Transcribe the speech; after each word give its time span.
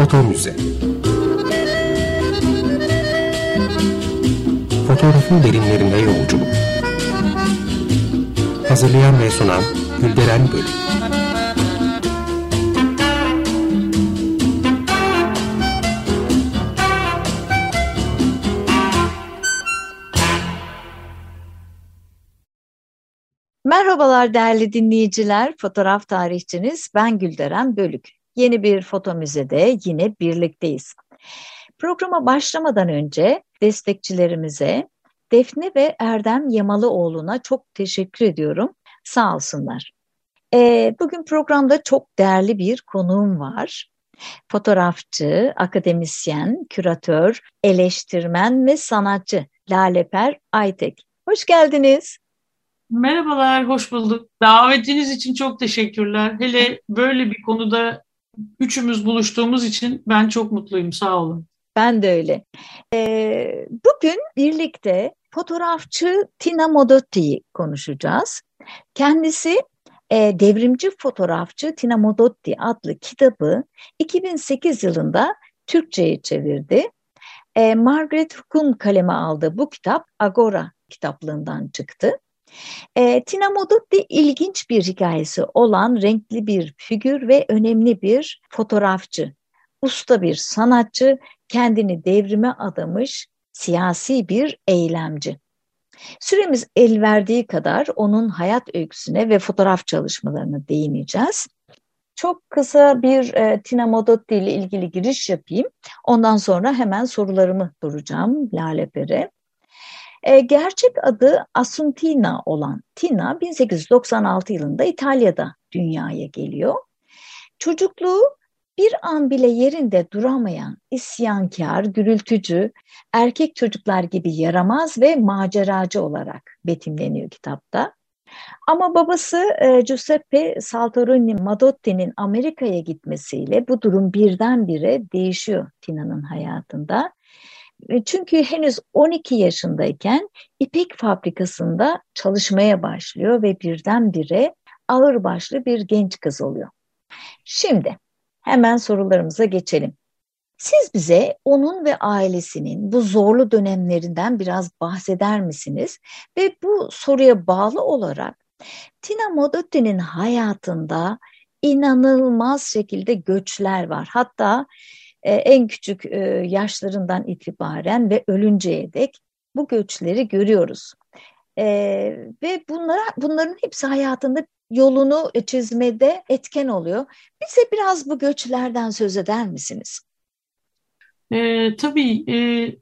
Foto 0.00 0.22
Müze 0.22 0.56
Fotoğrafın 4.86 5.42
derinlerine 5.42 5.98
yolculuk. 5.98 6.48
Hazırlayan 8.68 9.20
ve 9.20 9.30
sunan 9.30 9.62
Gülderen 10.00 10.40
Bölük 10.52 10.68
Merhabalar 23.64 24.34
değerli 24.34 24.72
dinleyiciler, 24.72 25.54
fotoğraf 25.58 26.08
tarihçiniz. 26.08 26.90
Ben 26.94 27.18
Gülderen 27.18 27.76
Bölük. 27.76 28.19
Yeni 28.36 28.62
bir 28.62 28.82
foto 28.82 29.14
müzede 29.14 29.76
yine 29.84 30.14
birlikteyiz. 30.20 30.94
Programa 31.78 32.26
başlamadan 32.26 32.88
önce 32.88 33.42
destekçilerimize 33.62 34.88
Defne 35.32 35.72
ve 35.76 35.96
Erdem 35.98 36.48
Yamalıoğlu'na 36.48 37.42
çok 37.42 37.74
teşekkür 37.74 38.24
ediyorum. 38.24 38.74
Sağ 39.04 39.34
olsunlar. 39.34 39.92
Ee, 40.54 40.94
bugün 41.00 41.24
programda 41.24 41.82
çok 41.82 42.18
değerli 42.18 42.58
bir 42.58 42.80
konuğum 42.80 43.40
var. 43.40 43.90
Fotoğrafçı, 44.52 45.52
akademisyen, 45.56 46.66
küratör, 46.70 47.40
eleştirmen 47.64 48.66
ve 48.66 48.76
sanatçı 48.76 49.46
Laleper 49.70 50.38
Aytek. 50.52 51.06
Hoş 51.28 51.44
geldiniz. 51.44 52.18
Merhabalar, 52.90 53.68
hoş 53.68 53.92
bulduk. 53.92 54.28
Davetiniz 54.42 55.10
için 55.10 55.34
çok 55.34 55.58
teşekkürler. 55.58 56.36
Hele 56.38 56.80
böyle 56.88 57.30
bir 57.30 57.42
konuda 57.42 58.02
üçümüz 58.60 59.06
buluştuğumuz 59.06 59.64
için 59.64 60.02
ben 60.06 60.28
çok 60.28 60.52
mutluyum. 60.52 60.92
Sağ 60.92 61.16
olun. 61.16 61.46
Ben 61.76 62.02
de 62.02 62.10
öyle. 62.10 62.44
Ee, 62.94 63.66
bugün 63.70 64.20
birlikte 64.36 65.14
fotoğrafçı 65.34 66.28
Tina 66.38 66.68
Modotti'yi 66.68 67.42
konuşacağız. 67.54 68.42
Kendisi 68.94 69.56
e, 70.10 70.16
devrimci 70.40 70.90
fotoğrafçı 70.98 71.74
Tina 71.74 71.96
Modotti 71.96 72.56
adlı 72.58 72.98
kitabı 72.98 73.64
2008 73.98 74.82
yılında 74.82 75.34
Türkçe'ye 75.66 76.22
çevirdi. 76.22 76.90
E, 77.56 77.74
Margaret 77.74 78.38
Hook'un 78.38 78.72
kaleme 78.72 79.12
aldığı 79.12 79.58
bu 79.58 79.70
kitap 79.70 80.06
Agora 80.18 80.72
kitaplığından 80.88 81.68
çıktı. 81.68 82.18
E, 82.96 83.24
Tina 83.24 83.50
Modotti 83.50 84.06
ilginç 84.08 84.70
bir 84.70 84.82
hikayesi 84.82 85.44
olan 85.54 86.02
renkli 86.02 86.46
bir 86.46 86.74
figür 86.76 87.28
ve 87.28 87.44
önemli 87.48 88.02
bir 88.02 88.40
fotoğrafçı. 88.50 89.34
Usta 89.82 90.22
bir 90.22 90.34
sanatçı, 90.34 91.18
kendini 91.48 92.04
devrime 92.04 92.54
adamış 92.58 93.28
siyasi 93.52 94.28
bir 94.28 94.58
eylemci. 94.68 95.40
Süremiz 96.20 96.68
el 96.76 97.00
verdiği 97.00 97.46
kadar 97.46 97.86
onun 97.96 98.28
hayat 98.28 98.62
öyküsüne 98.74 99.28
ve 99.28 99.38
fotoğraf 99.38 99.86
çalışmalarına 99.86 100.68
değineceğiz. 100.68 101.46
Çok 102.14 102.50
kısa 102.50 103.02
bir 103.02 103.34
e, 103.34 103.62
Tina 103.62 103.86
Modotti 103.86 104.34
ile 104.34 104.52
ilgili 104.52 104.90
giriş 104.90 105.30
yapayım. 105.30 105.66
Ondan 106.04 106.36
sonra 106.36 106.74
hemen 106.74 107.04
sorularımı 107.04 107.72
soracağım 107.82 108.50
Lale 108.52 108.86
Pere. 108.86 109.30
E, 110.22 110.40
gerçek 110.40 111.04
adı 111.04 111.46
Asuntina 111.54 112.42
olan 112.46 112.82
Tina 112.94 113.40
1896 113.40 114.52
yılında 114.52 114.84
İtalya'da 114.84 115.54
dünyaya 115.72 116.26
geliyor. 116.26 116.74
Çocukluğu 117.58 118.22
bir 118.78 118.94
an 119.02 119.30
bile 119.30 119.46
yerinde 119.46 120.06
duramayan, 120.12 120.76
isyankar, 120.90 121.84
gürültücü, 121.84 122.72
erkek 123.12 123.56
çocuklar 123.56 124.02
gibi 124.02 124.34
yaramaz 124.34 124.98
ve 124.98 125.16
maceracı 125.16 126.02
olarak 126.02 126.42
betimleniyor 126.64 127.30
kitapta. 127.30 127.94
Ama 128.68 128.94
babası 128.94 129.48
e, 129.60 129.80
Giuseppe 129.80 130.60
Saltorini 130.60 131.34
Madotti'nin 131.34 132.12
Amerika'ya 132.16 132.80
gitmesiyle 132.80 133.68
bu 133.68 133.82
durum 133.82 134.12
birdenbire 134.12 135.02
değişiyor 135.12 135.70
Tina'nın 135.80 136.22
hayatında. 136.22 137.12
E, 137.88 138.04
çünkü 138.04 138.42
henüz 138.42 138.78
12 138.92 139.34
yaşındayken 139.34 140.28
ipek 140.60 140.96
fabrikasında 140.96 142.02
çalışmaya 142.14 142.82
başlıyor 142.82 143.42
ve 143.42 143.60
birdenbire 143.60 144.54
ağırbaşlı 144.88 145.64
bir 145.64 145.80
genç 145.80 146.20
kız 146.20 146.42
oluyor. 146.42 146.68
Şimdi 147.44 147.98
hemen 148.40 148.76
sorularımıza 148.76 149.44
geçelim. 149.44 149.96
Siz 150.58 150.94
bize 150.94 151.38
onun 151.44 151.84
ve 151.84 151.96
ailesinin 151.96 152.92
bu 152.92 153.00
zorlu 153.02 153.50
dönemlerinden 153.50 154.38
biraz 154.38 154.70
bahseder 154.80 155.40
misiniz? 155.40 155.98
Ve 156.38 156.56
bu 156.62 156.88
soruya 156.92 157.46
bağlı 157.46 157.82
olarak 157.82 158.40
Tina 159.02 159.28
Modotti'nin 159.28 159.98
hayatında 159.98 161.18
inanılmaz 161.62 162.62
şekilde 162.62 163.14
göçler 163.14 163.86
var. 163.86 164.08
Hatta 164.12 164.66
e, 165.22 165.34
en 165.34 165.66
küçük 165.66 166.06
e, 166.06 166.18
yaşlarından 166.46 167.26
itibaren 167.26 168.10
ve 168.10 168.24
ölünceye 168.26 168.92
dek 168.92 169.18
bu 169.56 169.68
göçleri 169.68 170.28
görüyoruz. 170.28 170.94
E, 171.58 171.64
ve 172.42 172.64
bunlara, 172.68 173.02
bunların 173.16 173.56
hepsi 173.60 173.86
hayatında 173.86 174.46
yolunu 174.70 175.30
çizmede 175.46 176.22
etken 176.28 176.68
oluyor. 176.68 177.06
Bize 177.42 177.60
biraz 177.72 178.08
bu 178.10 178.18
göçlerden 178.18 178.90
söz 178.90 179.16
eder 179.16 179.48
misiniz? 179.48 180.00
E, 181.32 181.76
tabii 181.76 182.32
e, 182.32 182.36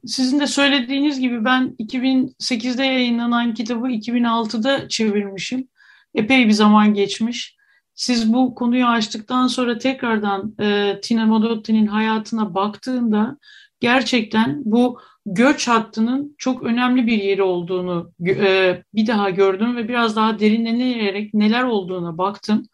sizin 0.05 0.39
de 0.39 0.47
söylediğiniz 0.47 1.19
gibi 1.19 1.45
ben 1.45 1.75
2008'de 1.79 2.83
yayınlanan 2.83 3.53
kitabı 3.53 3.87
2006'da 3.87 4.87
çevirmişim. 4.87 5.67
Epey 6.15 6.47
bir 6.47 6.51
zaman 6.51 6.93
geçmiş. 6.93 7.58
Siz 7.99 8.33
bu 8.33 8.55
konuyu 8.55 8.85
açtıktan 8.85 9.47
sonra 9.47 9.77
tekrardan 9.77 10.55
e, 10.59 10.99
Tina 11.01 11.25
Modotti'nin 11.25 11.87
hayatına 11.87 12.53
baktığında 12.53 13.37
gerçekten 13.79 14.61
bu 14.65 14.99
göç 15.25 15.67
hattının 15.67 16.35
çok 16.37 16.63
önemli 16.63 17.07
bir 17.07 17.23
yeri 17.23 17.43
olduğunu 17.43 18.11
e, 18.27 18.83
bir 18.93 19.07
daha 19.07 19.29
gördüm 19.29 19.75
ve 19.75 19.87
biraz 19.87 20.15
daha 20.15 20.39
derinlenerek 20.39 21.33
neler 21.33 21.63
olduğuna 21.63 22.17
baktım. 22.17 22.65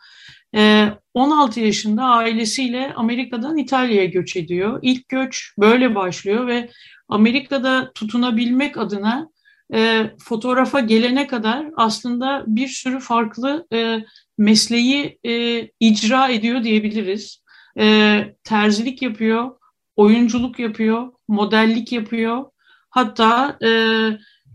E, 0.55 0.87
16 1.13 1.59
yaşında 1.59 2.03
ailesiyle 2.03 2.93
Amerika'dan 2.95 3.57
İtalya'ya 3.57 4.05
göç 4.05 4.35
ediyor. 4.35 4.79
İlk 4.81 5.09
göç 5.09 5.53
böyle 5.59 5.95
başlıyor 5.95 6.47
ve 6.47 6.69
Amerika'da 7.09 7.91
tutunabilmek 7.95 8.77
adına 8.77 9.29
e, 9.73 10.11
fotoğrafa 10.19 10.79
gelene 10.79 11.27
kadar 11.27 11.65
aslında 11.77 12.43
bir 12.47 12.67
sürü 12.67 12.99
farklı 12.99 13.67
e, 13.73 13.99
mesleği 14.37 15.19
e, 15.25 15.61
icra 15.79 16.29
ediyor 16.29 16.63
diyebiliriz. 16.63 17.43
E, 17.79 18.35
terzilik 18.43 19.01
yapıyor, 19.01 19.51
oyunculuk 19.95 20.59
yapıyor, 20.59 21.11
modellik 21.27 21.91
yapıyor. 21.91 22.45
Hatta 22.89 23.57
e, 23.63 23.69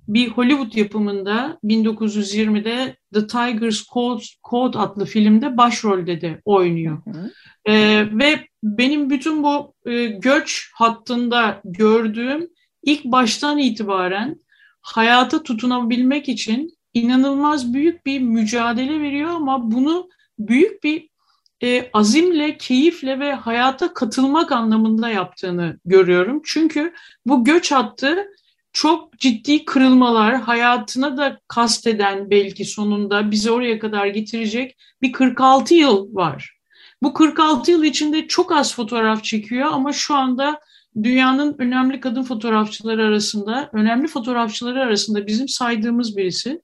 bir 0.09 0.29
Hollywood 0.29 0.75
yapımında 0.75 1.59
1920'de 1.65 2.97
The 3.15 3.27
Tiger's 3.27 3.87
Code, 3.87 4.23
Code 4.51 4.79
adlı 4.79 5.05
filmde 5.05 5.57
başrolde 5.57 6.21
de 6.21 6.41
oynuyor. 6.45 6.99
Hı 7.05 7.11
hı. 7.11 7.31
E, 7.65 8.07
ve 8.19 8.47
benim 8.62 9.11
bütün 9.11 9.43
bu 9.43 9.75
e, 9.87 10.07
göç 10.07 10.71
hattında 10.75 11.61
gördüğüm 11.65 12.49
ilk 12.83 13.05
baştan 13.05 13.59
itibaren 13.59 14.37
hayata 14.81 15.43
tutunabilmek 15.43 16.29
için 16.29 16.80
inanılmaz 16.95 17.75
büyük 17.75 18.06
bir 18.06 18.21
mücadele 18.21 19.01
veriyor 19.01 19.31
ama 19.31 19.71
bunu 19.71 20.09
büyük 20.39 20.84
bir 20.84 21.11
e, 21.62 21.91
azimle, 21.93 22.56
keyifle 22.56 23.20
ve 23.20 23.32
hayata 23.32 23.94
katılmak 23.94 24.53
anlamında 24.53 25.09
yaptığını 25.11 25.79
görüyorum. 25.85 26.43
Çünkü 26.44 26.93
bu 27.26 27.44
göç 27.44 27.73
hattı 27.73 28.26
çok 28.73 29.19
ciddi 29.19 29.64
kırılmalar, 29.64 30.41
hayatına 30.41 31.17
da 31.17 31.41
kasteden 31.49 32.31
belki 32.31 32.64
sonunda 32.64 33.31
bizi 33.31 33.50
oraya 33.50 33.79
kadar 33.79 34.06
getirecek 34.06 34.76
bir 35.03 35.12
46 35.12 35.75
yıl 35.75 36.14
var. 36.14 36.56
Bu 37.03 37.14
46 37.14 37.70
yıl 37.70 37.85
içinde 37.85 38.29
çok 38.29 38.53
az 38.53 38.75
fotoğraf 38.75 39.25
çekiyor 39.25 39.69
ama 39.73 39.93
şu 39.93 40.14
anda 40.14 40.61
dünyanın 41.03 41.56
önemli 41.59 42.00
kadın 42.00 42.23
fotoğrafçıları 42.23 43.05
arasında, 43.05 43.70
önemli 43.73 44.09
fotoğrafçıları 44.09 44.81
arasında 44.81 45.26
bizim 45.26 45.49
saydığımız 45.49 46.17
birisi. 46.17 46.61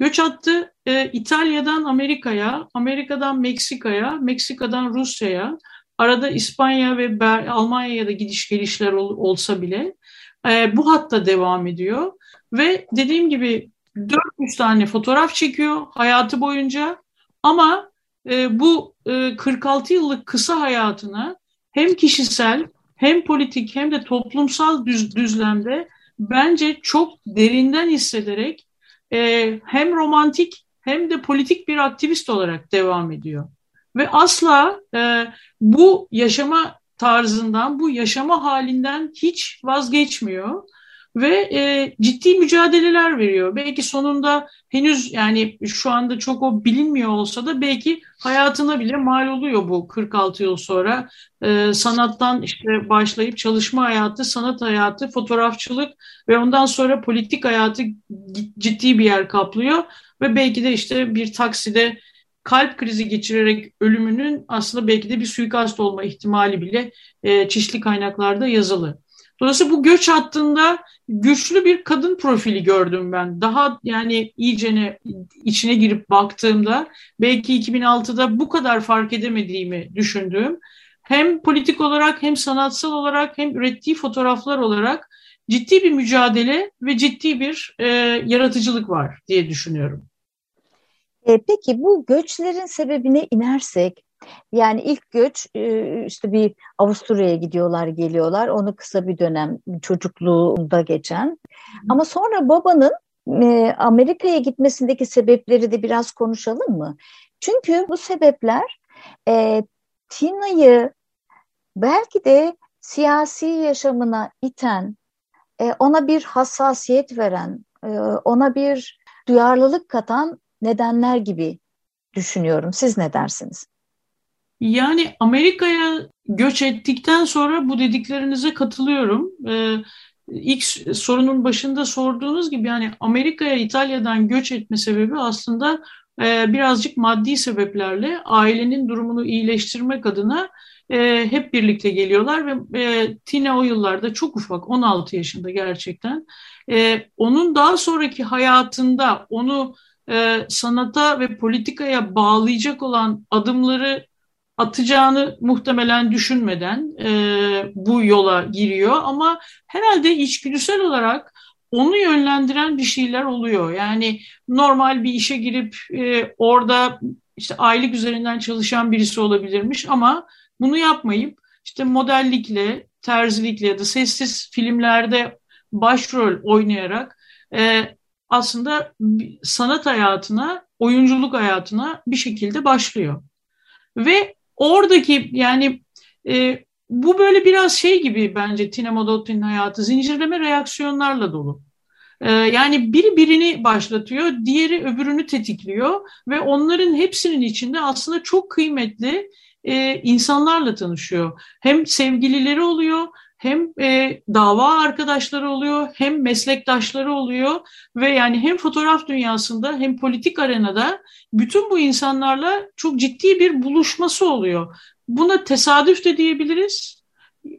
Göç 0.00 0.18
attı 0.18 0.72
e, 0.86 1.10
İtalya'dan 1.12 1.84
Amerika'ya, 1.84 2.68
Amerika'dan 2.74 3.40
Meksika'ya, 3.40 4.10
Meksika'dan 4.10 4.94
Rusya'ya, 4.94 5.58
arada 5.98 6.30
İspanya 6.30 6.96
ve 6.96 7.18
Almanya'ya 7.50 8.06
da 8.06 8.10
gidiş 8.10 8.48
gelişler 8.48 8.92
ol, 8.92 9.16
olsa 9.16 9.62
bile 9.62 9.94
e, 10.48 10.76
bu 10.76 10.92
hatta 10.92 11.26
devam 11.26 11.66
ediyor. 11.66 12.12
Ve 12.52 12.86
dediğim 12.96 13.30
gibi 13.30 13.70
400 13.96 14.56
tane 14.56 14.86
fotoğraf 14.86 15.34
çekiyor 15.34 15.86
hayatı 15.94 16.40
boyunca 16.40 16.96
ama 17.42 17.90
e, 18.30 18.60
bu 18.60 18.94
e, 19.06 19.36
46 19.36 19.94
yıllık 19.94 20.26
kısa 20.26 20.60
hayatına 20.60 21.36
hem 21.72 21.94
kişisel 21.94 22.66
hem 22.96 23.24
politik 23.24 23.76
hem 23.76 23.90
de 23.90 24.04
toplumsal 24.04 24.86
düz, 24.86 25.16
düzlemde 25.16 25.88
bence 26.18 26.78
çok 26.82 27.12
derinden 27.26 27.88
hissederek 27.88 28.66
e, 29.12 29.60
hem 29.64 29.96
romantik 29.96 30.66
hem 30.80 31.10
de 31.10 31.20
politik 31.22 31.68
bir 31.68 31.76
aktivist 31.76 32.30
olarak 32.30 32.72
devam 32.72 33.12
ediyor. 33.12 33.48
Ve 33.96 34.10
asla 34.10 34.80
e, 34.94 35.26
bu 35.60 36.08
yaşama 36.10 36.78
tarzından, 36.98 37.80
bu 37.80 37.90
yaşama 37.90 38.44
halinden 38.44 39.12
hiç 39.22 39.60
vazgeçmiyor 39.64 40.62
ve 41.16 41.48
e, 41.52 41.94
ciddi 42.00 42.34
mücadeleler 42.34 43.18
veriyor. 43.18 43.56
Belki 43.56 43.82
sonunda 43.82 44.48
henüz 44.68 45.12
yani 45.12 45.58
şu 45.66 45.90
anda 45.90 46.18
çok 46.18 46.42
o 46.42 46.64
bilinmiyor 46.64 47.10
olsa 47.10 47.46
da 47.46 47.60
belki 47.60 48.02
hayatına 48.18 48.80
bile 48.80 48.96
mal 48.96 49.26
oluyor 49.26 49.68
bu 49.68 49.88
46 49.88 50.42
yıl 50.42 50.56
sonra. 50.56 51.08
E, 51.42 51.74
sanattan 51.74 52.42
işte 52.42 52.88
başlayıp 52.88 53.38
çalışma 53.38 53.84
hayatı, 53.84 54.24
sanat 54.24 54.60
hayatı, 54.60 55.10
fotoğrafçılık 55.10 55.92
ve 56.28 56.38
ondan 56.38 56.66
sonra 56.66 57.00
politik 57.00 57.44
hayatı 57.44 57.82
ciddi 58.58 58.98
bir 58.98 59.04
yer 59.04 59.28
kaplıyor. 59.28 59.84
Ve 60.20 60.36
belki 60.36 60.64
de 60.64 60.72
işte 60.72 61.14
bir 61.14 61.32
takside 61.32 61.98
kalp 62.42 62.78
krizi 62.78 63.08
geçirerek 63.08 63.72
ölümünün 63.80 64.44
aslında 64.48 64.86
belki 64.86 65.10
de 65.10 65.20
bir 65.20 65.26
suikast 65.26 65.80
olma 65.80 66.02
ihtimali 66.02 66.62
bile 66.62 66.92
e, 67.22 67.48
çeşitli 67.48 67.80
kaynaklarda 67.80 68.46
yazılı. 68.46 68.98
Dolayısıyla 69.40 69.72
bu 69.72 69.82
göç 69.82 70.08
hattında 70.08 70.78
güçlü 71.10 71.64
bir 71.64 71.84
kadın 71.84 72.16
profili 72.16 72.62
gördüm 72.62 73.12
ben. 73.12 73.40
Daha 73.40 73.80
yani 73.84 74.32
iyicene 74.36 74.98
içine 75.44 75.74
girip 75.74 76.10
baktığımda 76.10 76.88
belki 77.20 77.60
2006'da 77.60 78.38
bu 78.38 78.48
kadar 78.48 78.80
fark 78.80 79.12
edemediğimi 79.12 79.90
düşündüğüm 79.94 80.60
hem 81.02 81.42
politik 81.42 81.80
olarak 81.80 82.22
hem 82.22 82.36
sanatsal 82.36 82.92
olarak 82.92 83.38
hem 83.38 83.56
ürettiği 83.56 83.96
fotoğraflar 83.96 84.58
olarak 84.58 85.08
ciddi 85.48 85.82
bir 85.82 85.92
mücadele 85.92 86.70
ve 86.82 86.96
ciddi 86.96 87.40
bir 87.40 87.74
e, 87.78 87.86
yaratıcılık 88.26 88.88
var 88.88 89.18
diye 89.28 89.48
düşünüyorum. 89.48 90.06
E, 91.26 91.38
peki 91.48 91.82
bu 91.82 92.04
göçlerin 92.06 92.66
sebebine 92.66 93.28
inersek 93.30 94.04
yani 94.52 94.82
ilk 94.82 95.10
göç 95.10 95.46
e, 95.54 96.04
işte 96.06 96.32
bir 96.32 96.54
Avusturya'ya 96.78 97.36
gidiyorlar 97.36 97.86
geliyorlar 97.86 98.48
onu 98.48 98.76
kısa 98.76 99.06
bir 99.06 99.18
dönem 99.18 99.58
çocukluğunda 99.82 100.80
geçen 100.80 101.38
ama 101.88 102.04
sonra 102.04 102.48
babanın 102.48 102.92
e, 103.42 103.74
Amerika'ya 103.78 104.38
gitmesindeki 104.38 105.06
sebepleri 105.06 105.72
de 105.72 105.82
biraz 105.82 106.12
konuşalım 106.12 106.78
mı? 106.78 106.96
Çünkü 107.40 107.86
bu 107.88 107.96
sebepler 107.96 108.80
e, 109.28 109.62
Tina'yı 110.08 110.92
belki 111.76 112.24
de 112.24 112.56
siyasi 112.80 113.46
yaşamına 113.46 114.30
iten, 114.42 114.96
e, 115.60 115.72
ona 115.78 116.06
bir 116.06 116.22
hassasiyet 116.22 117.18
veren, 117.18 117.64
e, 117.84 117.88
ona 118.24 118.54
bir 118.54 119.00
duyarlılık 119.28 119.88
katan 119.88 120.40
nedenler 120.62 121.16
gibi 121.16 121.58
düşünüyorum. 122.14 122.72
Siz 122.72 122.98
ne 122.98 123.12
dersiniz? 123.12 123.66
Yani 124.60 125.14
Amerika'ya 125.20 126.08
göç 126.28 126.62
ettikten 126.62 127.24
sonra 127.24 127.68
bu 127.68 127.78
dediklerinize 127.78 128.54
katılıyorum. 128.54 129.30
Ee, 129.48 129.76
ilk 130.30 130.64
sorunun 130.96 131.44
başında 131.44 131.84
sorduğunuz 131.84 132.50
gibi 132.50 132.68
yani 132.68 132.90
Amerika'ya 133.00 133.54
İtalya'dan 133.54 134.28
göç 134.28 134.52
etme 134.52 134.76
sebebi 134.76 135.18
aslında 135.18 135.82
e, 136.22 136.52
birazcık 136.52 136.96
maddi 136.96 137.36
sebeplerle 137.36 138.18
ailenin 138.24 138.88
durumunu 138.88 139.24
iyileştirmek 139.24 140.06
adına 140.06 140.48
e, 140.90 141.26
hep 141.30 141.52
birlikte 141.52 141.90
geliyorlar 141.90 142.46
ve 142.46 142.80
e, 142.82 143.16
Tina 143.18 143.58
o 143.58 143.62
yıllarda 143.62 144.14
çok 144.14 144.36
ufak 144.36 144.70
16 144.70 145.16
yaşında 145.16 145.50
gerçekten. 145.50 146.26
E, 146.70 147.06
onun 147.16 147.54
daha 147.54 147.76
sonraki 147.76 148.24
hayatında 148.24 149.26
onu 149.30 149.74
e, 150.10 150.46
sanata 150.48 151.20
ve 151.20 151.38
politikaya 151.38 152.14
bağlayacak 152.14 152.82
olan 152.82 153.26
adımları 153.30 154.09
atacağını 154.60 155.36
muhtemelen 155.40 156.12
düşünmeden 156.12 156.98
e, 157.00 157.72
bu 157.74 158.04
yola 158.04 158.44
giriyor 158.44 159.00
ama 159.04 159.40
herhalde 159.66 160.16
içgüdüsel 160.16 160.80
olarak 160.80 161.34
onu 161.70 161.96
yönlendiren 161.96 162.78
bir 162.78 162.84
şeyler 162.84 163.24
oluyor. 163.24 163.72
Yani 163.72 164.20
normal 164.48 165.04
bir 165.04 165.12
işe 165.12 165.36
girip 165.36 165.76
e, 165.94 166.34
orada 166.38 167.00
işte 167.36 167.56
aylık 167.56 167.94
üzerinden 167.94 168.38
çalışan 168.38 168.92
birisi 168.92 169.20
olabilirmiş 169.20 169.86
ama 169.88 170.26
bunu 170.60 170.76
yapmayıp 170.76 171.38
işte 171.64 171.84
modellikle, 171.84 172.86
terzilikle 173.02 173.66
ya 173.66 173.78
da 173.78 173.84
sessiz 173.84 174.50
filmlerde 174.52 175.38
başrol 175.72 176.42
oynayarak 176.42 177.18
e, 177.54 177.94
aslında 178.28 178.92
sanat 179.42 179.86
hayatına, 179.86 180.64
oyunculuk 180.78 181.34
hayatına 181.34 182.02
bir 182.06 182.16
şekilde 182.16 182.64
başlıyor. 182.64 183.22
Ve 183.96 184.34
oradaki 184.60 185.30
yani 185.32 185.82
e, 186.28 186.64
bu 186.90 187.18
böyle 187.18 187.44
biraz 187.44 187.72
şey 187.72 188.02
gibi 188.02 188.34
bence 188.34 188.70
Tina 188.70 188.92
Modotti'nin 188.92 189.42
hayatı 189.42 189.82
zincirleme 189.82 190.40
reaksiyonlarla 190.40 191.32
dolu. 191.32 191.62
E, 192.20 192.32
yani 192.32 192.92
biri 192.92 193.16
birini 193.16 193.64
başlatıyor, 193.64 194.32
diğeri 194.44 194.84
öbürünü 194.84 195.26
tetikliyor 195.26 196.00
ve 196.28 196.40
onların 196.40 196.94
hepsinin 196.94 197.40
içinde 197.40 197.80
aslında 197.80 198.22
çok 198.22 198.50
kıymetli 198.50 199.30
e, 199.64 200.00
insanlarla 200.02 200.74
tanışıyor. 200.74 201.40
Hem 201.60 201.86
sevgilileri 201.86 202.60
oluyor 202.60 203.06
hem 203.40 203.68
e, 203.80 204.20
dava 204.34 204.80
arkadaşları 204.80 205.50
oluyor 205.50 205.88
hem 205.94 206.22
meslektaşları 206.22 207.12
oluyor 207.12 207.60
ve 207.96 208.08
yani 208.08 208.38
hem 208.38 208.56
fotoğraf 208.56 209.08
dünyasında 209.08 209.78
hem 209.78 209.96
politik 209.96 210.38
arenada 210.38 211.00
bütün 211.32 211.70
bu 211.70 211.78
insanlarla 211.78 212.62
çok 212.76 212.98
ciddi 213.00 213.40
bir 213.40 213.62
buluşması 213.62 214.30
oluyor. 214.30 214.76
Buna 215.08 215.44
tesadüf 215.44 216.04
de 216.04 216.16
diyebiliriz 216.16 217.02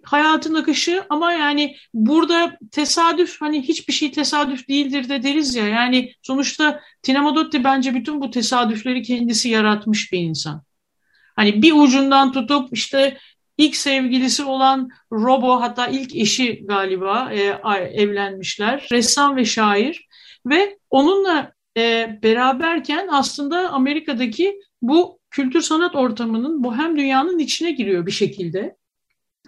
hayatın 0.04 0.54
akışı 0.54 1.06
ama 1.10 1.34
yani 1.34 1.76
burada 1.94 2.58
tesadüf 2.72 3.42
hani 3.42 3.62
hiçbir 3.62 3.94
şey 3.94 4.12
tesadüf 4.12 4.68
değildir 4.68 5.10
de 5.10 5.24
deriz 5.24 5.56
ya 5.56 5.68
yani 5.68 6.14
sonuçta 6.22 6.82
Tina 7.02 7.22
Modotti 7.22 7.64
bence 7.64 7.96
bütün 7.96 8.22
bu 8.22 8.32
tesadüfleri 8.32 9.02
kendisi 9.02 9.50
yaratmış 9.50 10.12
bir 10.12 10.20
insan. 10.20 10.64
Hani 11.36 11.62
bir 11.62 11.74
ucundan 11.74 12.32
tutup 12.32 12.70
işte 12.72 13.18
ilk 13.62 13.76
sevgilisi 13.76 14.44
olan 14.44 14.90
Robo 15.12 15.62
hatta 15.62 15.88
ilk 15.88 16.16
eşi 16.16 16.66
galiba 16.66 17.32
e, 17.34 17.40
evlenmişler. 17.94 18.88
Ressam 18.92 19.36
ve 19.36 19.46
şair 19.46 20.08
ve 20.46 20.78
onunla 20.90 21.52
e, 21.78 22.10
beraberken 22.24 23.08
aslında 23.12 23.70
Amerika'daki 23.70 24.60
bu 24.82 25.20
kültür 25.30 25.62
sanat 25.62 25.96
ortamının 25.96 26.64
bohem 26.64 26.98
dünyanın 26.98 27.40
içine 27.40 27.72
giriyor 27.72 28.06
bir 28.06 28.12
şekilde 28.12 28.76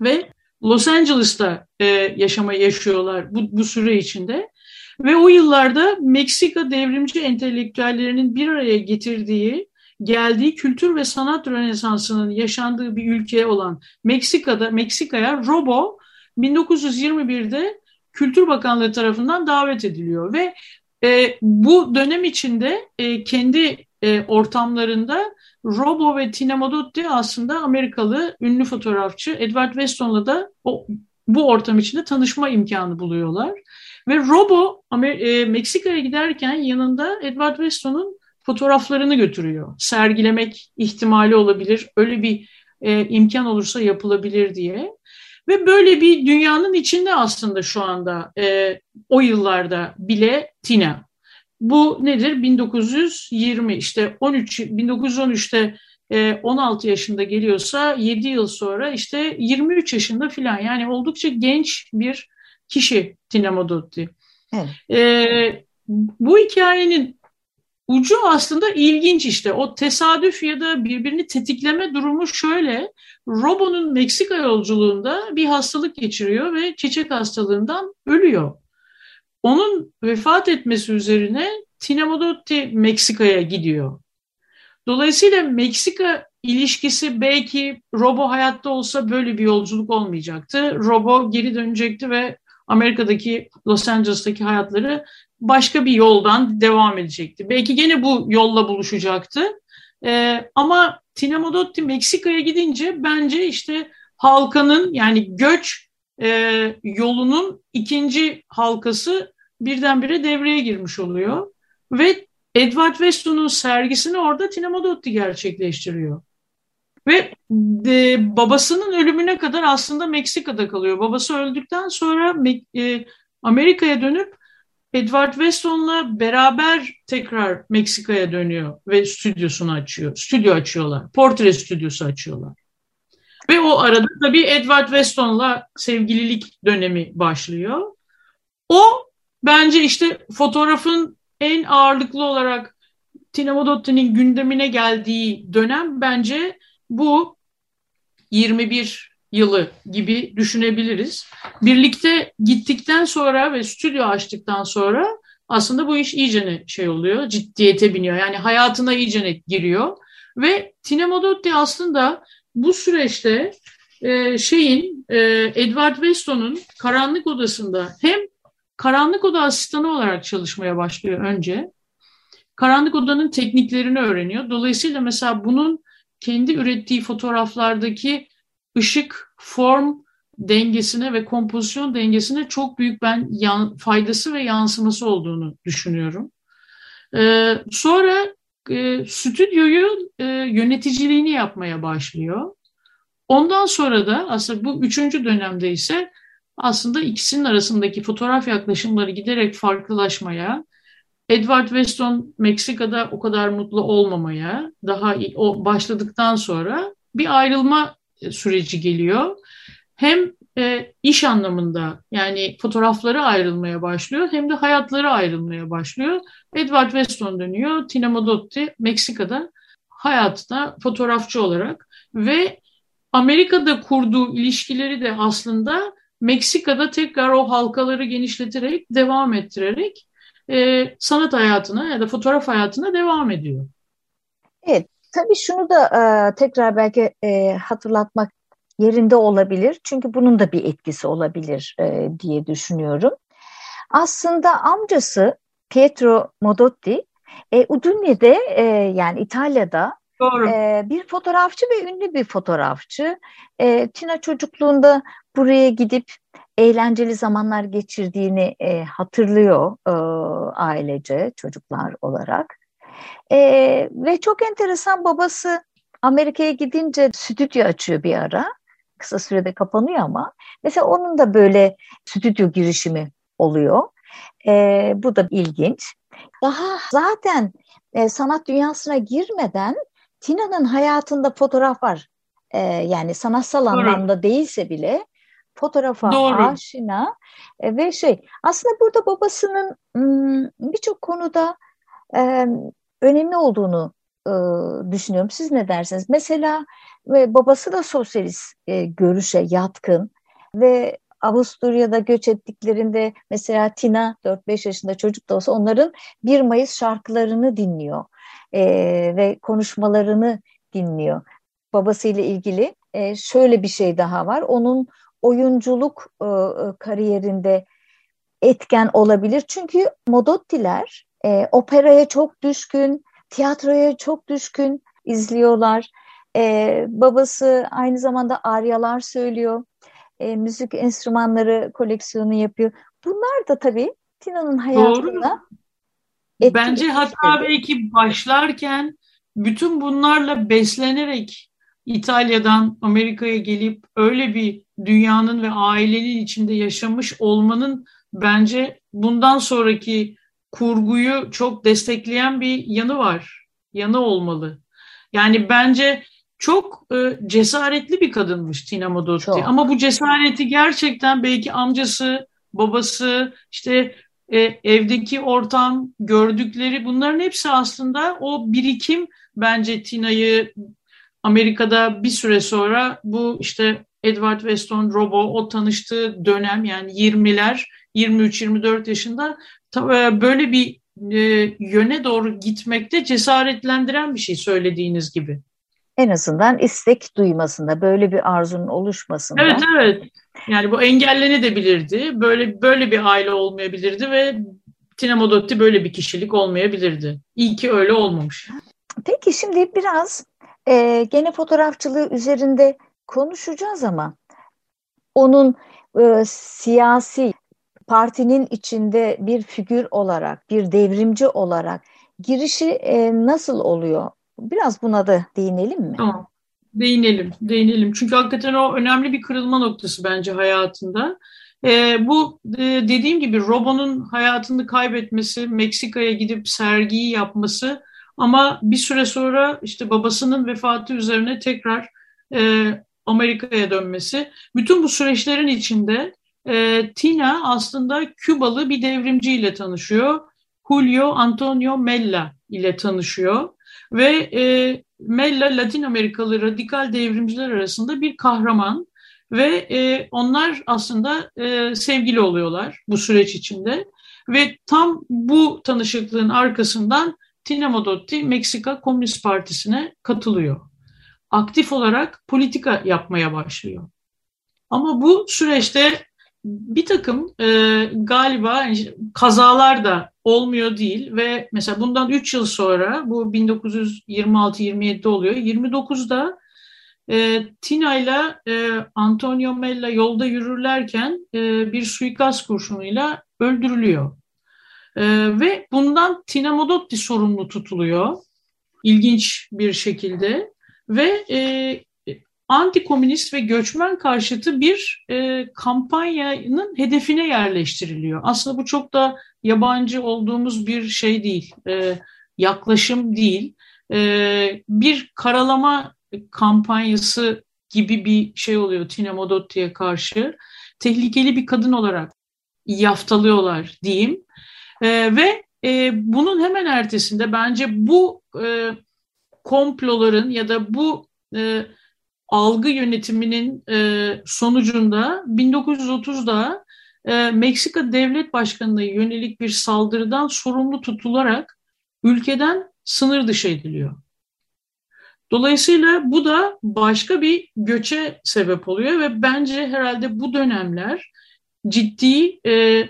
ve 0.01 0.29
Los 0.63 0.87
Angeles'ta 0.87 1.67
e, 1.79 1.85
yaşama 2.17 2.53
yaşıyorlar 2.53 3.35
bu, 3.35 3.57
bu 3.57 3.63
süre 3.63 3.97
içinde 3.97 4.49
ve 4.99 5.15
o 5.15 5.27
yıllarda 5.27 5.97
Meksika 6.01 6.71
devrimci 6.71 7.19
entelektüellerinin 7.19 8.35
bir 8.35 8.47
araya 8.47 8.77
getirdiği 8.77 9.69
geldiği 10.03 10.55
kültür 10.55 10.95
ve 10.95 11.05
sanat 11.05 11.47
rönesansının 11.47 12.29
yaşandığı 12.29 12.95
bir 12.95 13.11
ülke 13.11 13.45
olan 13.45 13.81
Meksika'da 14.03 14.71
Meksika'ya 14.71 15.43
Robo 15.47 15.97
1921'de 16.37 17.83
Kültür 18.13 18.47
Bakanlığı 18.47 18.91
tarafından 18.91 19.47
davet 19.47 19.85
ediliyor 19.85 20.33
ve 20.33 20.53
e, 21.03 21.37
bu 21.41 21.95
dönem 21.95 22.23
içinde 22.23 22.89
e, 22.99 23.23
kendi 23.23 23.85
e, 24.01 24.21
ortamlarında 24.27 25.23
Robo 25.65 26.17
ve 26.17 26.31
Tina 26.31 26.57
Modotti 26.57 27.09
aslında 27.09 27.59
Amerikalı 27.59 28.37
ünlü 28.41 28.65
fotoğrafçı 28.65 29.31
Edward 29.39 29.71
Weston'la 29.71 30.25
da 30.25 30.49
o, 30.63 30.87
bu 31.27 31.47
ortam 31.47 31.79
içinde 31.79 32.03
tanışma 32.03 32.49
imkanı 32.49 32.99
buluyorlar. 32.99 33.51
Ve 34.07 34.17
Robo 34.17 34.83
e, 35.03 35.45
Meksika'ya 35.45 35.99
giderken 35.99 36.53
yanında 36.53 37.19
Edward 37.21 37.55
Weston'un 37.55 38.19
fotoğraflarını 38.45 39.15
götürüyor. 39.15 39.75
Sergilemek 39.77 40.71
ihtimali 40.77 41.35
olabilir. 41.35 41.89
Öyle 41.97 42.23
bir 42.23 42.49
e, 42.81 43.07
imkan 43.07 43.45
olursa 43.45 43.81
yapılabilir 43.81 44.55
diye. 44.55 44.91
Ve 45.47 45.67
böyle 45.67 46.01
bir 46.01 46.27
dünyanın 46.27 46.73
içinde 46.73 47.15
aslında 47.15 47.61
şu 47.61 47.83
anda 47.83 48.31
e, 48.37 48.79
o 49.09 49.21
yıllarda 49.21 49.95
bile 49.97 50.51
Tina. 50.63 51.05
Bu 51.61 51.99
nedir? 52.01 52.43
1920 52.43 53.75
işte 53.75 54.17
13 54.19 54.59
1913'te 54.59 55.77
e, 56.11 56.39
16 56.43 56.87
yaşında 56.87 57.23
geliyorsa 57.23 57.93
7 57.93 58.27
yıl 58.27 58.47
sonra 58.47 58.91
işte 58.91 59.35
23 59.39 59.93
yaşında 59.93 60.29
filan 60.29 60.59
yani 60.59 60.89
oldukça 60.89 61.27
genç 61.27 61.89
bir 61.93 62.29
kişi 62.67 63.17
Tina 63.29 63.51
Modotti. 63.51 64.09
Evet. 64.53 64.69
E, 64.99 65.65
bu 66.19 66.37
hikayenin 66.37 67.19
ucu 67.87 68.15
aslında 68.27 68.69
ilginç 68.69 69.25
işte. 69.25 69.53
O 69.53 69.75
tesadüf 69.75 70.43
ya 70.43 70.59
da 70.59 70.85
birbirini 70.85 71.27
tetikleme 71.27 71.93
durumu 71.93 72.27
şöyle. 72.27 72.91
Robo'nun 73.27 73.93
Meksika 73.93 74.35
yolculuğunda 74.35 75.21
bir 75.35 75.45
hastalık 75.45 75.95
geçiriyor 75.95 76.55
ve 76.55 76.75
çiçek 76.75 77.11
hastalığından 77.11 77.93
ölüyor. 78.05 78.51
Onun 79.43 79.93
vefat 80.03 80.49
etmesi 80.49 80.93
üzerine 80.93 81.49
Tina 81.79 82.05
Modotti 82.05 82.69
Meksika'ya 82.73 83.41
gidiyor. 83.41 83.99
Dolayısıyla 84.87 85.43
Meksika 85.43 86.27
ilişkisi 86.43 87.21
belki 87.21 87.81
Robo 87.95 88.29
hayatta 88.29 88.69
olsa 88.69 89.09
böyle 89.09 89.37
bir 89.37 89.43
yolculuk 89.43 89.89
olmayacaktı. 89.89 90.75
Robo 90.75 91.31
geri 91.31 91.55
dönecekti 91.55 92.09
ve 92.09 92.37
Amerika'daki 92.67 93.49
Los 93.67 93.87
Angeles'taki 93.87 94.43
hayatları 94.43 95.05
başka 95.43 95.85
bir 95.85 95.91
yoldan 95.91 96.61
devam 96.61 96.97
edecekti. 96.97 97.49
Belki 97.49 97.75
gene 97.75 98.03
bu 98.03 98.25
yolla 98.29 98.67
buluşacaktı. 98.67 99.41
Ee, 100.05 100.49
ama 100.55 100.99
Tina 101.15 101.39
Modotti 101.39 101.81
Meksika'ya 101.81 102.39
gidince 102.39 103.03
bence 103.03 103.47
işte 103.47 103.91
halkanın 104.17 104.93
yani 104.93 105.37
göç 105.37 105.89
e, 106.21 106.29
yolunun 106.83 107.63
ikinci 107.73 108.43
halkası 108.47 109.33
birdenbire 109.61 110.23
devreye 110.23 110.59
girmiş 110.59 110.99
oluyor. 110.99 111.47
Ve 111.91 112.27
Edward 112.55 112.91
Weston'un 112.91 113.47
sergisini 113.47 114.17
orada 114.17 114.49
Tina 114.49 114.69
Modotti 114.69 115.11
gerçekleştiriyor. 115.11 116.21
Ve 117.07 117.33
e, 117.85 118.17
babasının 118.37 118.93
ölümüne 118.93 119.37
kadar 119.37 119.63
aslında 119.63 120.07
Meksika'da 120.07 120.67
kalıyor. 120.67 120.99
Babası 120.99 121.37
öldükten 121.37 121.87
sonra 121.87 122.35
e, 122.77 123.05
Amerika'ya 123.41 124.01
dönüp 124.01 124.42
Edward 124.93 125.33
Weston'la 125.33 126.19
beraber 126.19 126.93
tekrar 127.07 127.63
Meksika'ya 127.69 128.31
dönüyor 128.31 128.79
ve 128.87 129.05
stüdyosunu 129.05 129.71
açıyor. 129.71 130.15
Stüdyo 130.15 130.53
açıyorlar. 130.53 131.11
Portre 131.11 131.53
stüdyosu 131.53 132.05
açıyorlar. 132.05 132.53
Ve 133.49 133.59
o 133.59 133.79
arada 133.79 134.07
tabii 134.21 134.43
Edward 134.43 134.85
Weston'la 134.85 135.67
sevgililik 135.75 136.65
dönemi 136.65 137.11
başlıyor. 137.13 137.81
O 138.69 138.81
bence 139.43 139.83
işte 139.83 140.25
fotoğrafın 140.33 141.17
en 141.41 141.63
ağırlıklı 141.63 142.23
olarak 142.23 142.75
Tina 143.33 143.53
Modotti'nin 143.53 144.13
gündemine 144.13 144.67
geldiği 144.67 145.53
dönem 145.53 146.01
bence 146.01 146.59
bu 146.89 147.37
21 148.31 149.12
yılı 149.33 149.71
gibi 149.91 150.33
düşünebiliriz. 150.35 151.25
Birlikte 151.61 152.33
gittikten 152.43 153.05
sonra 153.05 153.53
ve 153.53 153.63
stüdyo 153.63 154.03
açtıktan 154.03 154.63
sonra 154.63 155.07
aslında 155.47 155.87
bu 155.87 155.97
iş 155.97 156.13
iyice 156.13 156.63
şey 156.67 156.89
oluyor, 156.89 157.29
ciddiyete 157.29 157.93
biniyor. 157.93 158.17
Yani 158.17 158.37
hayatına 158.37 158.93
iyice 158.93 159.41
giriyor. 159.47 159.97
Ve 160.37 160.73
Tina 160.83 161.07
Modotti 161.07 161.53
aslında 161.53 162.23
bu 162.55 162.73
süreçte 162.73 163.51
e, 164.01 164.37
şeyin 164.37 165.05
e, 165.09 165.17
Edward 165.55 165.95
Weston'un 165.95 166.59
Karanlık 166.79 167.27
Odası'nda 167.27 167.89
hem 168.01 168.19
Karanlık 168.77 169.23
Oda 169.23 169.41
asistanı 169.41 169.91
olarak 169.91 170.23
çalışmaya 170.23 170.77
başlıyor 170.77 171.25
önce. 171.25 171.71
Karanlık 172.55 172.95
Oda'nın 172.95 173.31
tekniklerini 173.31 173.99
öğreniyor. 173.99 174.49
Dolayısıyla 174.49 175.01
mesela 175.01 175.45
bunun 175.45 175.83
kendi 176.19 176.53
ürettiği 176.53 177.01
fotoğraflardaki 177.01 178.27
ışık, 178.77 179.35
form 179.37 179.95
dengesine 180.37 181.13
ve 181.13 181.25
kompozisyon 181.25 181.95
dengesine 181.95 182.49
çok 182.49 182.79
büyük 182.79 183.01
ben 183.01 183.27
yan, 183.31 183.77
faydası 183.77 184.33
ve 184.33 184.43
yansıması 184.43 185.09
olduğunu 185.09 185.57
düşünüyorum. 185.65 186.31
Ee, 187.15 187.55
sonra 187.71 188.27
e, 188.69 189.05
stüdyoyu 189.05 190.09
e, 190.19 190.23
yöneticiliğini 190.25 191.29
yapmaya 191.29 191.81
başlıyor. 191.81 192.55
Ondan 193.27 193.65
sonra 193.65 194.07
da 194.07 194.25
aslında 194.29 194.63
bu 194.63 194.85
üçüncü 194.85 195.25
dönemde 195.25 195.71
ise 195.71 196.11
aslında 196.57 197.01
ikisinin 197.01 197.45
arasındaki 197.45 198.03
fotoğraf 198.03 198.47
yaklaşımları 198.47 199.11
giderek 199.11 199.55
farklılaşmaya, 199.55 200.65
Edward 201.29 201.67
Weston 201.67 202.35
Meksika'da 202.37 203.09
o 203.11 203.19
kadar 203.19 203.49
mutlu 203.49 203.81
olmamaya, 203.81 204.71
daha 204.87 205.15
o 205.35 205.65
başladıktan 205.65 206.35
sonra 206.35 206.95
bir 207.15 207.39
ayrılma 207.39 207.95
süreci 208.31 208.81
geliyor. 208.81 209.37
Hem 209.95 210.31
e, 210.57 210.93
iş 211.03 211.23
anlamında 211.23 211.99
yani 212.11 212.57
fotoğrafları 212.61 213.21
ayrılmaya 213.21 213.81
başlıyor 213.81 214.27
hem 214.31 214.49
de 214.49 214.53
hayatları 214.53 215.09
ayrılmaya 215.09 215.69
başlıyor. 215.69 216.21
Edward 216.55 216.91
Weston 216.91 217.39
dönüyor, 217.39 217.87
Tina 217.87 218.09
Modotti 218.09 218.75
Meksika'da 218.79 219.51
hayatına 219.89 220.75
fotoğrafçı 220.83 221.43
olarak 221.43 221.89
ve 222.15 222.59
Amerika'da 223.11 223.81
kurduğu 223.81 224.35
ilişkileri 224.35 225.01
de 225.01 225.15
aslında 225.17 225.93
Meksika'da 226.21 226.89
tekrar 226.89 227.29
o 227.29 227.49
halkaları 227.49 228.05
genişleterek, 228.05 228.87
devam 228.91 229.33
ettirerek 229.33 230.07
e, 230.49 230.85
sanat 230.99 231.33
hayatına 231.33 231.87
ya 231.89 232.01
da 232.01 232.07
fotoğraf 232.07 232.47
hayatına 232.47 232.93
devam 232.93 233.31
ediyor. 233.31 233.67
Evet, 234.63 234.87
tabii 235.13 235.35
şunu 235.35 235.69
da 235.69 235.85
e, 235.85 236.35
tekrar 236.35 236.75
belki 236.75 237.13
e, 237.23 237.53
hatırlatmak 237.53 238.31
yerinde 238.79 239.15
olabilir. 239.15 239.79
Çünkü 239.83 240.13
bunun 240.13 240.39
da 240.39 240.51
bir 240.51 240.65
etkisi 240.65 241.07
olabilir 241.07 241.75
e, 241.79 242.09
diye 242.19 242.45
düşünüyorum. 242.45 243.13
Aslında 243.89 244.61
amcası 244.61 245.37
Pietro 245.69 246.31
Modotti 246.41 247.05
e, 247.51 247.65
Udinne'de 247.69 248.37
e, 248.55 248.63
yani 248.95 249.19
İtalya'da 249.19 249.93
Doğru. 250.19 250.49
E, 250.49 250.83
bir 250.85 251.07
fotoğrafçı 251.07 251.65
ve 251.65 251.91
ünlü 251.91 252.13
bir 252.13 252.23
fotoğrafçı. 252.23 253.19
E, 253.59 253.87
Tina 253.87 254.21
çocukluğunda 254.21 255.01
buraya 255.35 255.69
gidip 255.69 256.05
eğlenceli 256.57 257.15
zamanlar 257.15 257.63
geçirdiğini 257.63 258.55
e, 258.59 258.83
hatırlıyor 258.83 259.77
e, 259.87 259.91
ailece 260.55 261.31
çocuklar 261.35 261.95
olarak. 262.01 262.62
E, 263.33 263.89
ve 263.91 264.19
çok 264.19 264.41
enteresan 264.41 265.03
babası 265.03 265.63
Amerika'ya 266.01 266.51
gidince 266.51 267.09
stüdyo 267.13 267.65
açıyor 267.65 268.03
bir 268.03 268.15
ara. 268.15 268.45
Kısa 268.99 269.19
sürede 269.19 269.53
kapanıyor 269.53 269.99
ama. 269.99 270.33
Mesela 270.63 270.85
onun 270.85 271.17
da 271.17 271.33
böyle 271.33 271.75
stüdyo 272.05 272.51
girişimi 272.51 273.11
oluyor. 273.37 273.83
E, 274.47 274.93
bu 274.95 275.15
da 275.15 275.27
ilginç. 275.31 275.93
Daha 276.43 276.77
zaten 276.91 277.53
e, 277.93 278.09
sanat 278.09 278.47
dünyasına 278.47 278.97
girmeden 278.97 279.75
Tina'nın 280.19 280.65
hayatında 280.65 281.33
fotoğraf 281.33 281.83
var. 281.83 282.07
E, 282.51 282.59
yani 282.63 283.13
sanatsal 283.13 283.65
Doğru. 283.65 283.71
anlamda 283.71 284.23
değilse 284.23 284.69
bile 284.69 285.05
fotoğrafa 285.55 286.11
Doğru. 286.11 286.45
aşina 286.45 287.15
e, 287.59 287.77
ve 287.77 287.91
şey 287.91 288.25
aslında 288.43 288.79
burada 288.79 289.05
babasının 289.05 289.77
birçok 290.59 291.01
konuda 291.01 291.57
e, 292.15 292.47
önemli 293.03 293.37
olduğunu 293.37 293.93
e, 294.27 294.31
düşünüyorum. 294.91 295.29
Siz 295.29 295.51
ne 295.51 295.67
dersiniz? 295.67 296.09
Mesela 296.09 296.65
ve 297.07 297.33
babası 297.33 297.71
da 297.71 297.83
sosyalist 297.83 298.53
e, 298.67 298.85
görüşe 298.85 299.45
yatkın 299.49 300.11
ve 300.55 300.97
Avusturya'da 301.21 301.99
göç 301.99 302.27
ettiklerinde 302.27 303.13
mesela 303.29 303.69
Tina 303.69 304.17
4-5 304.25 304.67
yaşında 304.67 304.97
çocuk 304.97 305.29
da 305.29 305.35
olsa 305.35 305.51
onların 305.51 305.93
1 306.23 306.41
Mayıs 306.41 306.79
şarkılarını 306.79 307.57
dinliyor 307.57 308.05
e, 308.53 308.63
ve 309.15 309.39
konuşmalarını 309.41 310.41
dinliyor. 310.73 311.21
Babasıyla 311.73 312.23
ilgili 312.23 312.75
e, 312.93 313.15
şöyle 313.15 313.63
bir 313.63 313.67
şey 313.67 313.97
daha 313.97 314.25
var. 314.25 314.41
Onun 314.41 314.87
oyunculuk 315.21 316.07
e, 316.21 316.25
e, 316.25 316.73
kariyerinde 316.79 317.65
etken 318.41 318.89
olabilir. 318.93 319.43
Çünkü 319.47 319.89
Modottiler 320.07 321.05
e, 321.25 321.47
operaya 321.51 322.07
çok 322.07 322.43
düşkün, 322.43 323.05
tiyatroya 323.29 323.97
çok 323.97 324.29
düşkün 324.29 324.83
izliyorlar. 325.05 325.89
E, 326.35 326.85
babası 326.87 327.67
aynı 327.71 327.99
zamanda 327.99 328.39
aryalar 328.43 328.99
söylüyor. 328.99 329.63
E, 330.19 330.35
müzik 330.35 330.73
enstrümanları 330.73 331.71
koleksiyonu 331.73 332.33
yapıyor. 332.33 332.71
Bunlar 333.05 333.47
da 333.47 333.59
tabii 333.59 333.93
Tina'nın 334.19 334.57
hayatında 334.57 335.41
Bence 336.41 336.87
hatta 336.87 337.41
belki 337.41 337.93
başlarken 337.93 338.97
bütün 339.35 339.81
bunlarla 339.81 340.49
beslenerek 340.49 341.49
İtalya'dan 341.85 342.77
Amerika'ya 342.81 343.37
gelip 343.37 343.85
öyle 343.95 344.35
bir 344.35 344.61
dünyanın 344.85 345.41
ve 345.41 345.51
ailenin 345.51 346.17
içinde 346.17 346.53
yaşamış 346.53 347.21
olmanın 347.21 347.85
bence 348.13 348.79
bundan 348.93 349.37
sonraki 349.37 350.15
kurguyu 350.53 351.31
çok 351.31 351.65
destekleyen 351.65 352.41
bir 352.41 352.63
yanı 352.67 352.97
var. 352.97 353.47
Yanı 353.73 353.99
olmalı. 353.99 354.59
Yani 355.13 355.49
bence 355.49 356.03
çok 356.39 356.85
e, 356.93 357.19
cesaretli 357.27 358.01
bir 358.01 358.11
kadınmış 358.11 358.65
Tina 358.65 358.89
Modotti. 358.89 359.25
Çok. 359.25 359.47
Ama 359.47 359.69
bu 359.69 359.77
cesareti 359.77 360.47
gerçekten 360.47 361.23
belki 361.23 361.51
amcası, 361.51 362.27
babası, 362.53 363.33
işte 363.51 363.95
e, 364.33 364.39
evdeki 364.63 365.19
ortam, 365.19 365.89
gördükleri 365.99 366.85
bunların 366.85 367.19
hepsi 367.19 367.49
aslında 367.49 368.17
o 368.19 368.53
birikim 368.53 369.07
bence 369.35 369.83
Tina'yı 369.83 370.53
Amerika'da 371.23 372.03
bir 372.03 372.09
süre 372.09 372.39
sonra 372.39 372.99
bu 373.03 373.37
işte 373.39 373.85
Edward 374.03 374.39
Weston 374.39 374.93
Robo 374.93 375.17
o 375.17 375.47
tanıştığı 375.47 376.25
dönem 376.25 376.65
yani 376.65 376.91
20'ler 376.91 377.63
23-24 377.95 378.89
yaşında 378.89 379.37
e, 379.77 380.21
böyle 380.21 380.51
bir 380.51 380.79
e, 381.11 381.19
yöne 381.59 382.03
doğru 382.03 382.39
gitmekte 382.39 383.03
cesaretlendiren 383.03 384.15
bir 384.15 384.19
şey 384.19 384.35
söylediğiniz 384.35 385.13
gibi. 385.13 385.41
En 385.97 386.09
azından 386.09 386.57
istek 386.57 387.17
duymasında, 387.17 387.81
böyle 387.81 388.11
bir 388.11 388.33
arzunun 388.33 388.67
oluşmasında. 388.67 389.41
Evet, 389.41 389.61
evet. 389.75 390.03
Yani 390.47 390.71
bu 390.71 390.81
engellenebilirdi. 390.81 392.11
Böyle 392.13 392.61
böyle 392.61 392.91
bir 392.91 393.05
aile 393.05 393.31
olmayabilirdi 393.31 394.11
ve 394.11 394.37
Tina 394.97 395.15
Modotti 395.15 395.59
böyle 395.59 395.83
bir 395.83 395.93
kişilik 395.93 396.33
olmayabilirdi. 396.33 397.19
İyi 397.35 397.55
ki 397.55 397.71
öyle 397.71 397.93
olmamış. 397.93 398.49
Peki 399.05 399.33
şimdi 399.33 399.71
biraz 399.75 400.25
e, 400.67 401.07
gene 401.11 401.31
fotoğrafçılığı 401.31 402.09
üzerinde 402.11 402.77
konuşacağız 403.07 403.83
ama 403.83 404.15
onun 405.15 405.55
e, 405.99 406.23
siyasi 406.25 407.33
partinin 407.87 408.47
içinde 408.51 409.17
bir 409.19 409.41
figür 409.41 409.87
olarak, 409.91 410.49
bir 410.49 410.71
devrimci 410.71 411.27
olarak 411.27 411.81
girişi 412.19 412.69
e, 412.69 413.13
nasıl 413.13 413.59
oluyor? 413.59 414.11
Biraz 414.39 414.81
buna 414.81 415.07
da 415.07 415.25
değinelim 415.35 415.81
mi? 415.81 415.95
Tamam. 415.97 416.27
Değinelim, 416.73 417.31
değinelim. 417.41 417.93
Çünkü 417.93 418.15
hakikaten 418.15 418.53
o 418.53 418.73
önemli 418.73 419.13
bir 419.13 419.21
kırılma 419.21 419.59
noktası 419.59 420.03
bence 420.03 420.31
hayatında. 420.31 421.19
E, 421.65 421.97
bu 422.07 422.39
e, 422.57 422.61
dediğim 422.61 423.19
gibi 423.19 423.39
Robo'nun 423.39 424.01
hayatını 424.01 424.67
kaybetmesi, 424.67 425.47
Meksika'ya 425.47 426.11
gidip 426.11 426.49
sergiyi 426.49 427.09
yapması 427.09 427.83
ama 428.17 428.59
bir 428.63 428.77
süre 428.77 429.05
sonra 429.05 429.59
işte 429.61 429.89
babasının 429.89 430.45
vefatı 430.45 430.93
üzerine 430.93 431.39
tekrar 431.39 431.89
e, 432.33 432.69
Amerika'ya 433.05 433.71
dönmesi. 433.71 434.29
Bütün 434.55 434.83
bu 434.83 434.89
süreçlerin 434.89 435.47
içinde 435.47 436.13
e, 436.47 436.91
Tina 436.95 437.41
aslında 437.43 438.13
Kübalı 438.17 438.69
bir 438.69 438.81
devrimciyle 438.81 439.53
tanışıyor. 439.53 440.19
Julio 440.69 441.13
Antonio 441.15 441.77
Mella 441.77 442.33
ile 442.49 442.75
tanışıyor 442.75 443.49
ve 443.91 444.29
e, 444.33 444.83
Mella 444.99 445.57
Latin 445.57 445.83
Amerikalı 445.83 446.41
radikal 446.41 446.93
devrimciler 446.93 447.49
arasında 447.49 448.01
bir 448.01 448.17
kahraman 448.17 448.87
ve 449.31 449.67
e, 449.71 450.07
onlar 450.11 450.63
aslında 450.67 451.31
e, 451.37 451.75
sevgili 451.75 452.19
oluyorlar 452.19 452.83
bu 452.87 452.97
süreç 452.97 453.35
içinde 453.35 453.85
ve 454.29 454.57
tam 454.65 455.01
bu 455.09 455.61
tanışıklığın 455.63 456.29
arkasından 456.29 457.17
Tina 457.43 457.69
Modotti 457.69 458.23
Meksika 458.23 458.81
Komünist 458.81 459.23
Partisi'ne 459.23 459.95
katılıyor. 460.03 460.61
Aktif 461.29 461.73
olarak 461.73 462.23
politika 462.27 462.81
yapmaya 462.85 463.33
başlıyor. 463.33 463.89
Ama 464.69 465.01
bu 465.01 465.25
süreçte 465.27 466.05
bir 466.43 466.85
takım 466.85 467.33
e, 467.39 467.89
galiba 467.93 468.65
kazalar 469.13 469.83
da 469.83 470.11
olmuyor 470.23 470.77
değil 470.77 471.15
ve 471.15 471.49
mesela 471.51 471.79
bundan 471.79 472.09
3 472.09 472.33
yıl 472.33 472.45
sonra 472.45 473.03
bu 473.05 473.23
1926-27'de 473.33 475.09
oluyor. 475.09 475.35
29'da 475.35 476.37
e, 477.09 477.47
Tina 477.61 477.97
ile 477.97 478.35
e, 478.47 478.69
Antonio 478.95 479.55
Mella 479.55 479.89
yolda 479.89 480.25
yürürlerken 480.25 481.27
e, 481.33 481.71
bir 481.73 481.85
suikast 481.85 482.47
kurşunuyla 482.47 483.23
öldürülüyor. 483.39 484.17
E, 484.95 485.03
ve 485.39 485.67
bundan 485.71 486.23
Tina 486.27 486.55
Modotti 486.55 486.97
sorumlu 486.97 487.47
tutuluyor. 487.47 488.17
İlginç 488.83 489.49
bir 489.51 489.73
şekilde 489.73 490.53
ve 490.89 491.25
e, 491.29 491.83
antikomünist 492.47 493.33
ve 493.33 493.39
göçmen 493.39 493.97
karşıtı 493.97 494.61
bir 494.61 495.05
e, 495.09 495.45
kampanyanın 495.55 496.73
hedefine 496.77 497.27
yerleştiriliyor. 497.27 498.21
Aslında 498.23 498.57
bu 498.57 498.65
çok 498.65 498.93
da 498.93 499.15
yabancı 499.43 500.03
olduğumuz 500.03 500.67
bir 500.67 500.87
şey 500.87 501.23
değil, 501.23 501.55
e, 501.67 501.99
yaklaşım 502.37 503.15
değil. 503.15 503.55
E, 503.93 504.63
bir 504.69 505.11
karalama 505.15 505.95
kampanyası 506.31 507.43
gibi 507.69 508.05
bir 508.05 508.35
şey 508.35 508.57
oluyor 508.57 508.89
Tina 508.89 509.13
Modotti'ye 509.13 509.73
karşı. 509.73 510.37
Tehlikeli 510.79 511.35
bir 511.35 511.45
kadın 511.45 511.71
olarak 511.71 512.11
yaftalıyorlar 512.65 513.79
diyeyim. 513.83 514.23
E, 514.81 515.15
ve 515.15 515.43
e, 515.63 515.91
bunun 515.93 516.41
hemen 516.41 516.65
ertesinde 516.65 517.31
bence 517.31 517.65
bu 517.69 518.21
e, 518.43 518.71
komploların 519.43 520.29
ya 520.29 520.47
da 520.47 520.73
bu 520.73 521.07
e, 521.35 521.65
algı 522.33 522.69
yönetiminin 522.69 523.63
e, 523.69 524.09
sonucunda 524.25 525.23
1930'da 525.27 526.65
e, 527.05 527.31
Meksika 527.31 527.91
Devlet 527.91 528.33
Başkanı'na 528.33 528.83
yönelik 528.83 529.41
bir 529.41 529.49
saldırıdan 529.49 530.27
sorumlu 530.27 530.81
tutularak 530.81 531.59
ülkeden 532.03 532.63
sınır 532.83 533.27
dışı 533.27 533.47
ediliyor. 533.47 533.95
Dolayısıyla 535.31 536.01
bu 536.05 536.25
da 536.25 536.59
başka 536.63 537.21
bir 537.21 537.51
göçe 537.55 538.21
sebep 538.23 538.67
oluyor 538.67 538.99
ve 538.99 539.21
bence 539.21 539.67
herhalde 539.67 540.19
bu 540.19 540.33
dönemler 540.33 541.11
ciddi 541.67 542.39
e, 542.45 542.83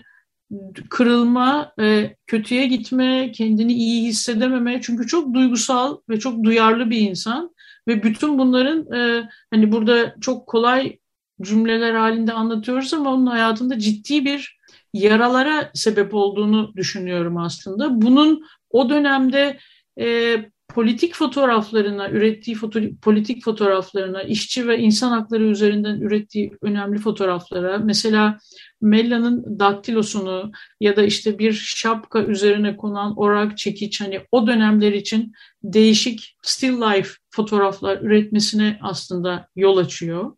kırılma, 0.90 1.74
e, 1.80 2.16
kötüye 2.28 2.68
gitme, 2.68 3.32
kendini 3.32 3.74
iyi 3.74 4.08
hissedememe 4.08 4.82
çünkü 4.82 5.08
çok 5.08 5.34
duygusal 5.34 5.98
ve 6.10 6.20
çok 6.20 6.44
duyarlı 6.44 6.90
bir 6.90 7.00
insan 7.00 7.54
ve 7.88 8.04
bütün 8.04 8.38
bunların 8.38 8.94
e, 8.94 9.30
hani 9.52 9.72
burada 9.72 10.16
çok 10.22 10.48
kolay 10.48 10.98
cümleler 11.42 11.94
halinde 11.94 12.34
anlatıyoruz 12.34 12.94
ama 12.94 13.14
onun 13.14 13.26
hayatında 13.26 13.80
ciddi 13.80 14.26
bir 14.26 14.58
yaralara 14.94 15.72
sebep 15.74 16.14
olduğunu 16.14 16.74
düşünüyorum 16.76 17.38
aslında. 17.38 18.02
Bunun 18.02 18.44
o 18.70 18.90
dönemde 18.90 19.58
e, 20.00 20.38
politik 20.74 21.16
fotoğraflarına, 21.16 22.10
ürettiği 22.10 22.56
foto 22.56 22.80
politik 23.02 23.44
fotoğraflarına, 23.44 24.24
işçi 24.24 24.68
ve 24.68 24.80
insan 24.80 25.12
hakları 25.12 25.44
üzerinden 25.44 26.02
ürettiği 26.02 26.52
önemli 26.62 27.00
fotoğraflara, 27.00 27.78
mesela 27.78 28.40
Mella'nın 28.82 29.60
daktilosunu 29.60 30.52
ya 30.80 30.96
da 30.96 31.04
işte 31.04 31.40
bir 31.40 31.54
şapka 31.54 32.24
üzerine 32.24 32.78
konan 32.78 33.14
orak 33.18 33.58
çekiç 33.58 34.02
hani 34.02 34.22
o 34.32 34.48
dönemler 34.48 34.92
için 34.92 35.32
değişik 35.64 36.38
still 36.42 36.82
life 36.82 37.23
fotoğraflar 37.34 38.02
üretmesine 38.02 38.80
aslında 38.82 39.48
yol 39.56 39.78
açıyor. 39.78 40.38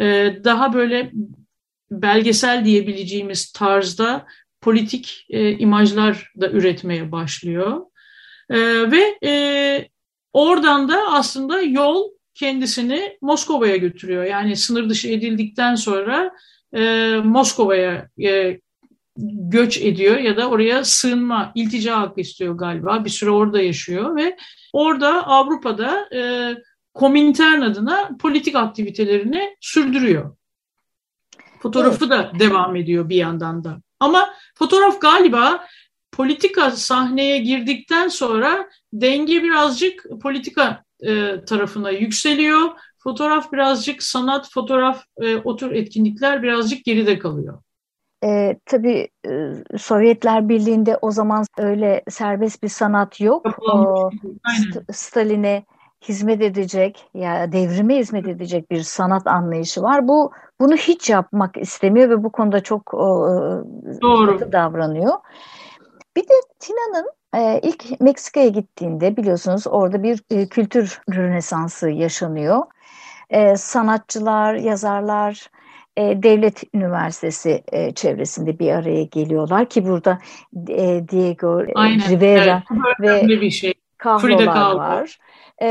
Ee, 0.00 0.36
daha 0.44 0.72
böyle 0.72 1.12
belgesel 1.90 2.64
diyebileceğimiz 2.64 3.52
tarzda 3.52 4.26
politik 4.60 5.26
e, 5.30 5.52
imajlar 5.52 6.32
da 6.40 6.50
üretmeye 6.50 7.12
başlıyor. 7.12 7.80
E, 8.50 8.58
ve 8.90 9.18
e, 9.24 9.88
oradan 10.32 10.88
da 10.88 11.12
aslında 11.12 11.60
yol 11.60 12.10
kendisini 12.34 13.18
Moskova'ya 13.20 13.76
götürüyor. 13.76 14.24
Yani 14.24 14.56
sınır 14.56 14.88
dışı 14.88 15.08
edildikten 15.08 15.74
sonra 15.74 16.32
e, 16.76 17.14
Moskova'ya 17.24 18.08
e, 18.24 18.60
göç 19.50 19.78
ediyor 19.78 20.16
ya 20.16 20.36
da 20.36 20.48
oraya 20.48 20.84
sığınma, 20.84 21.52
iltica 21.54 22.00
hakkı 22.00 22.20
istiyor 22.20 22.54
galiba. 22.54 23.04
Bir 23.04 23.10
süre 23.10 23.30
orada 23.30 23.62
yaşıyor 23.62 24.16
ve 24.16 24.36
orada 24.72 25.26
Avrupa'da 25.26 26.08
e, 26.14 26.54
Komintern 26.96 27.60
adına 27.60 28.10
politik 28.18 28.54
aktivitelerini 28.54 29.56
sürdürüyor. 29.60 30.36
Fotoğrafı 31.58 32.04
evet. 32.04 32.10
da 32.10 32.38
devam 32.38 32.76
ediyor 32.76 33.08
bir 33.08 33.16
yandan 33.16 33.64
da. 33.64 33.80
Ama 34.00 34.34
fotoğraf 34.54 35.00
galiba 35.00 35.66
politika 36.12 36.70
sahneye 36.70 37.38
girdikten 37.38 38.08
sonra 38.08 38.68
denge 38.92 39.42
birazcık 39.42 40.06
politika 40.22 40.84
e, 41.06 41.44
tarafına 41.44 41.90
yükseliyor. 41.90 42.70
Fotoğraf 42.98 43.52
birazcık 43.52 44.02
sanat, 44.02 44.50
fotoğraf, 44.50 45.04
e, 45.20 45.36
o 45.36 45.56
tür 45.56 45.70
etkinlikler 45.70 46.42
birazcık 46.42 46.84
geride 46.84 47.18
kalıyor. 47.18 47.62
E, 48.26 48.58
tabii 48.66 49.08
e, 49.28 49.52
Sovyetler 49.78 50.48
Birliği'nde 50.48 50.96
o 51.02 51.10
zaman 51.10 51.44
öyle 51.58 52.02
serbest 52.08 52.62
bir 52.62 52.68
sanat 52.68 53.20
yok. 53.20 53.46
O, 53.72 54.10
St 54.48 54.96
Stalin'e 54.96 55.64
hizmet 56.08 56.42
edecek 56.42 57.10
ya 57.14 57.52
devrime 57.52 57.96
hizmet 57.96 58.28
edecek 58.28 58.70
bir 58.70 58.82
sanat 58.82 59.26
anlayışı 59.26 59.82
var. 59.82 60.08
Bu 60.08 60.32
bunu 60.60 60.76
hiç 60.76 61.10
yapmak 61.10 61.56
istemiyor 61.56 62.10
ve 62.10 62.24
bu 62.24 62.32
konuda 62.32 62.62
çok 62.62 62.94
o, 62.94 63.28
Doğru. 64.02 64.52
davranıyor. 64.52 65.12
Bir 66.16 66.22
de 66.22 66.34
Tina'nın 66.58 67.10
e, 67.34 67.60
ilk 67.62 68.00
Meksika'ya 68.00 68.48
gittiğinde 68.48 69.16
biliyorsunuz 69.16 69.66
orada 69.66 70.02
bir 70.02 70.22
e, 70.30 70.48
kültür 70.48 71.00
rönesansı 71.14 71.90
yaşanıyor. 71.90 72.62
E, 73.30 73.56
sanatçılar, 73.56 74.54
yazarlar 74.54 75.50
e, 75.96 76.22
devlet 76.22 76.62
üniversitesi 76.74 77.64
e, 77.72 77.94
çevresinde 77.94 78.58
bir 78.58 78.70
araya 78.70 79.02
geliyorlar 79.02 79.68
ki 79.68 79.86
burada 79.86 80.18
e, 80.68 81.08
Diego 81.08 81.62
Aynen, 81.74 82.10
Rivera 82.10 82.62
evet, 83.00 83.28
ve 83.28 83.40
bir 83.40 83.50
şey. 83.50 83.74
Kahlolar 83.98 84.74
var. 84.74 85.18
E, 85.62 85.68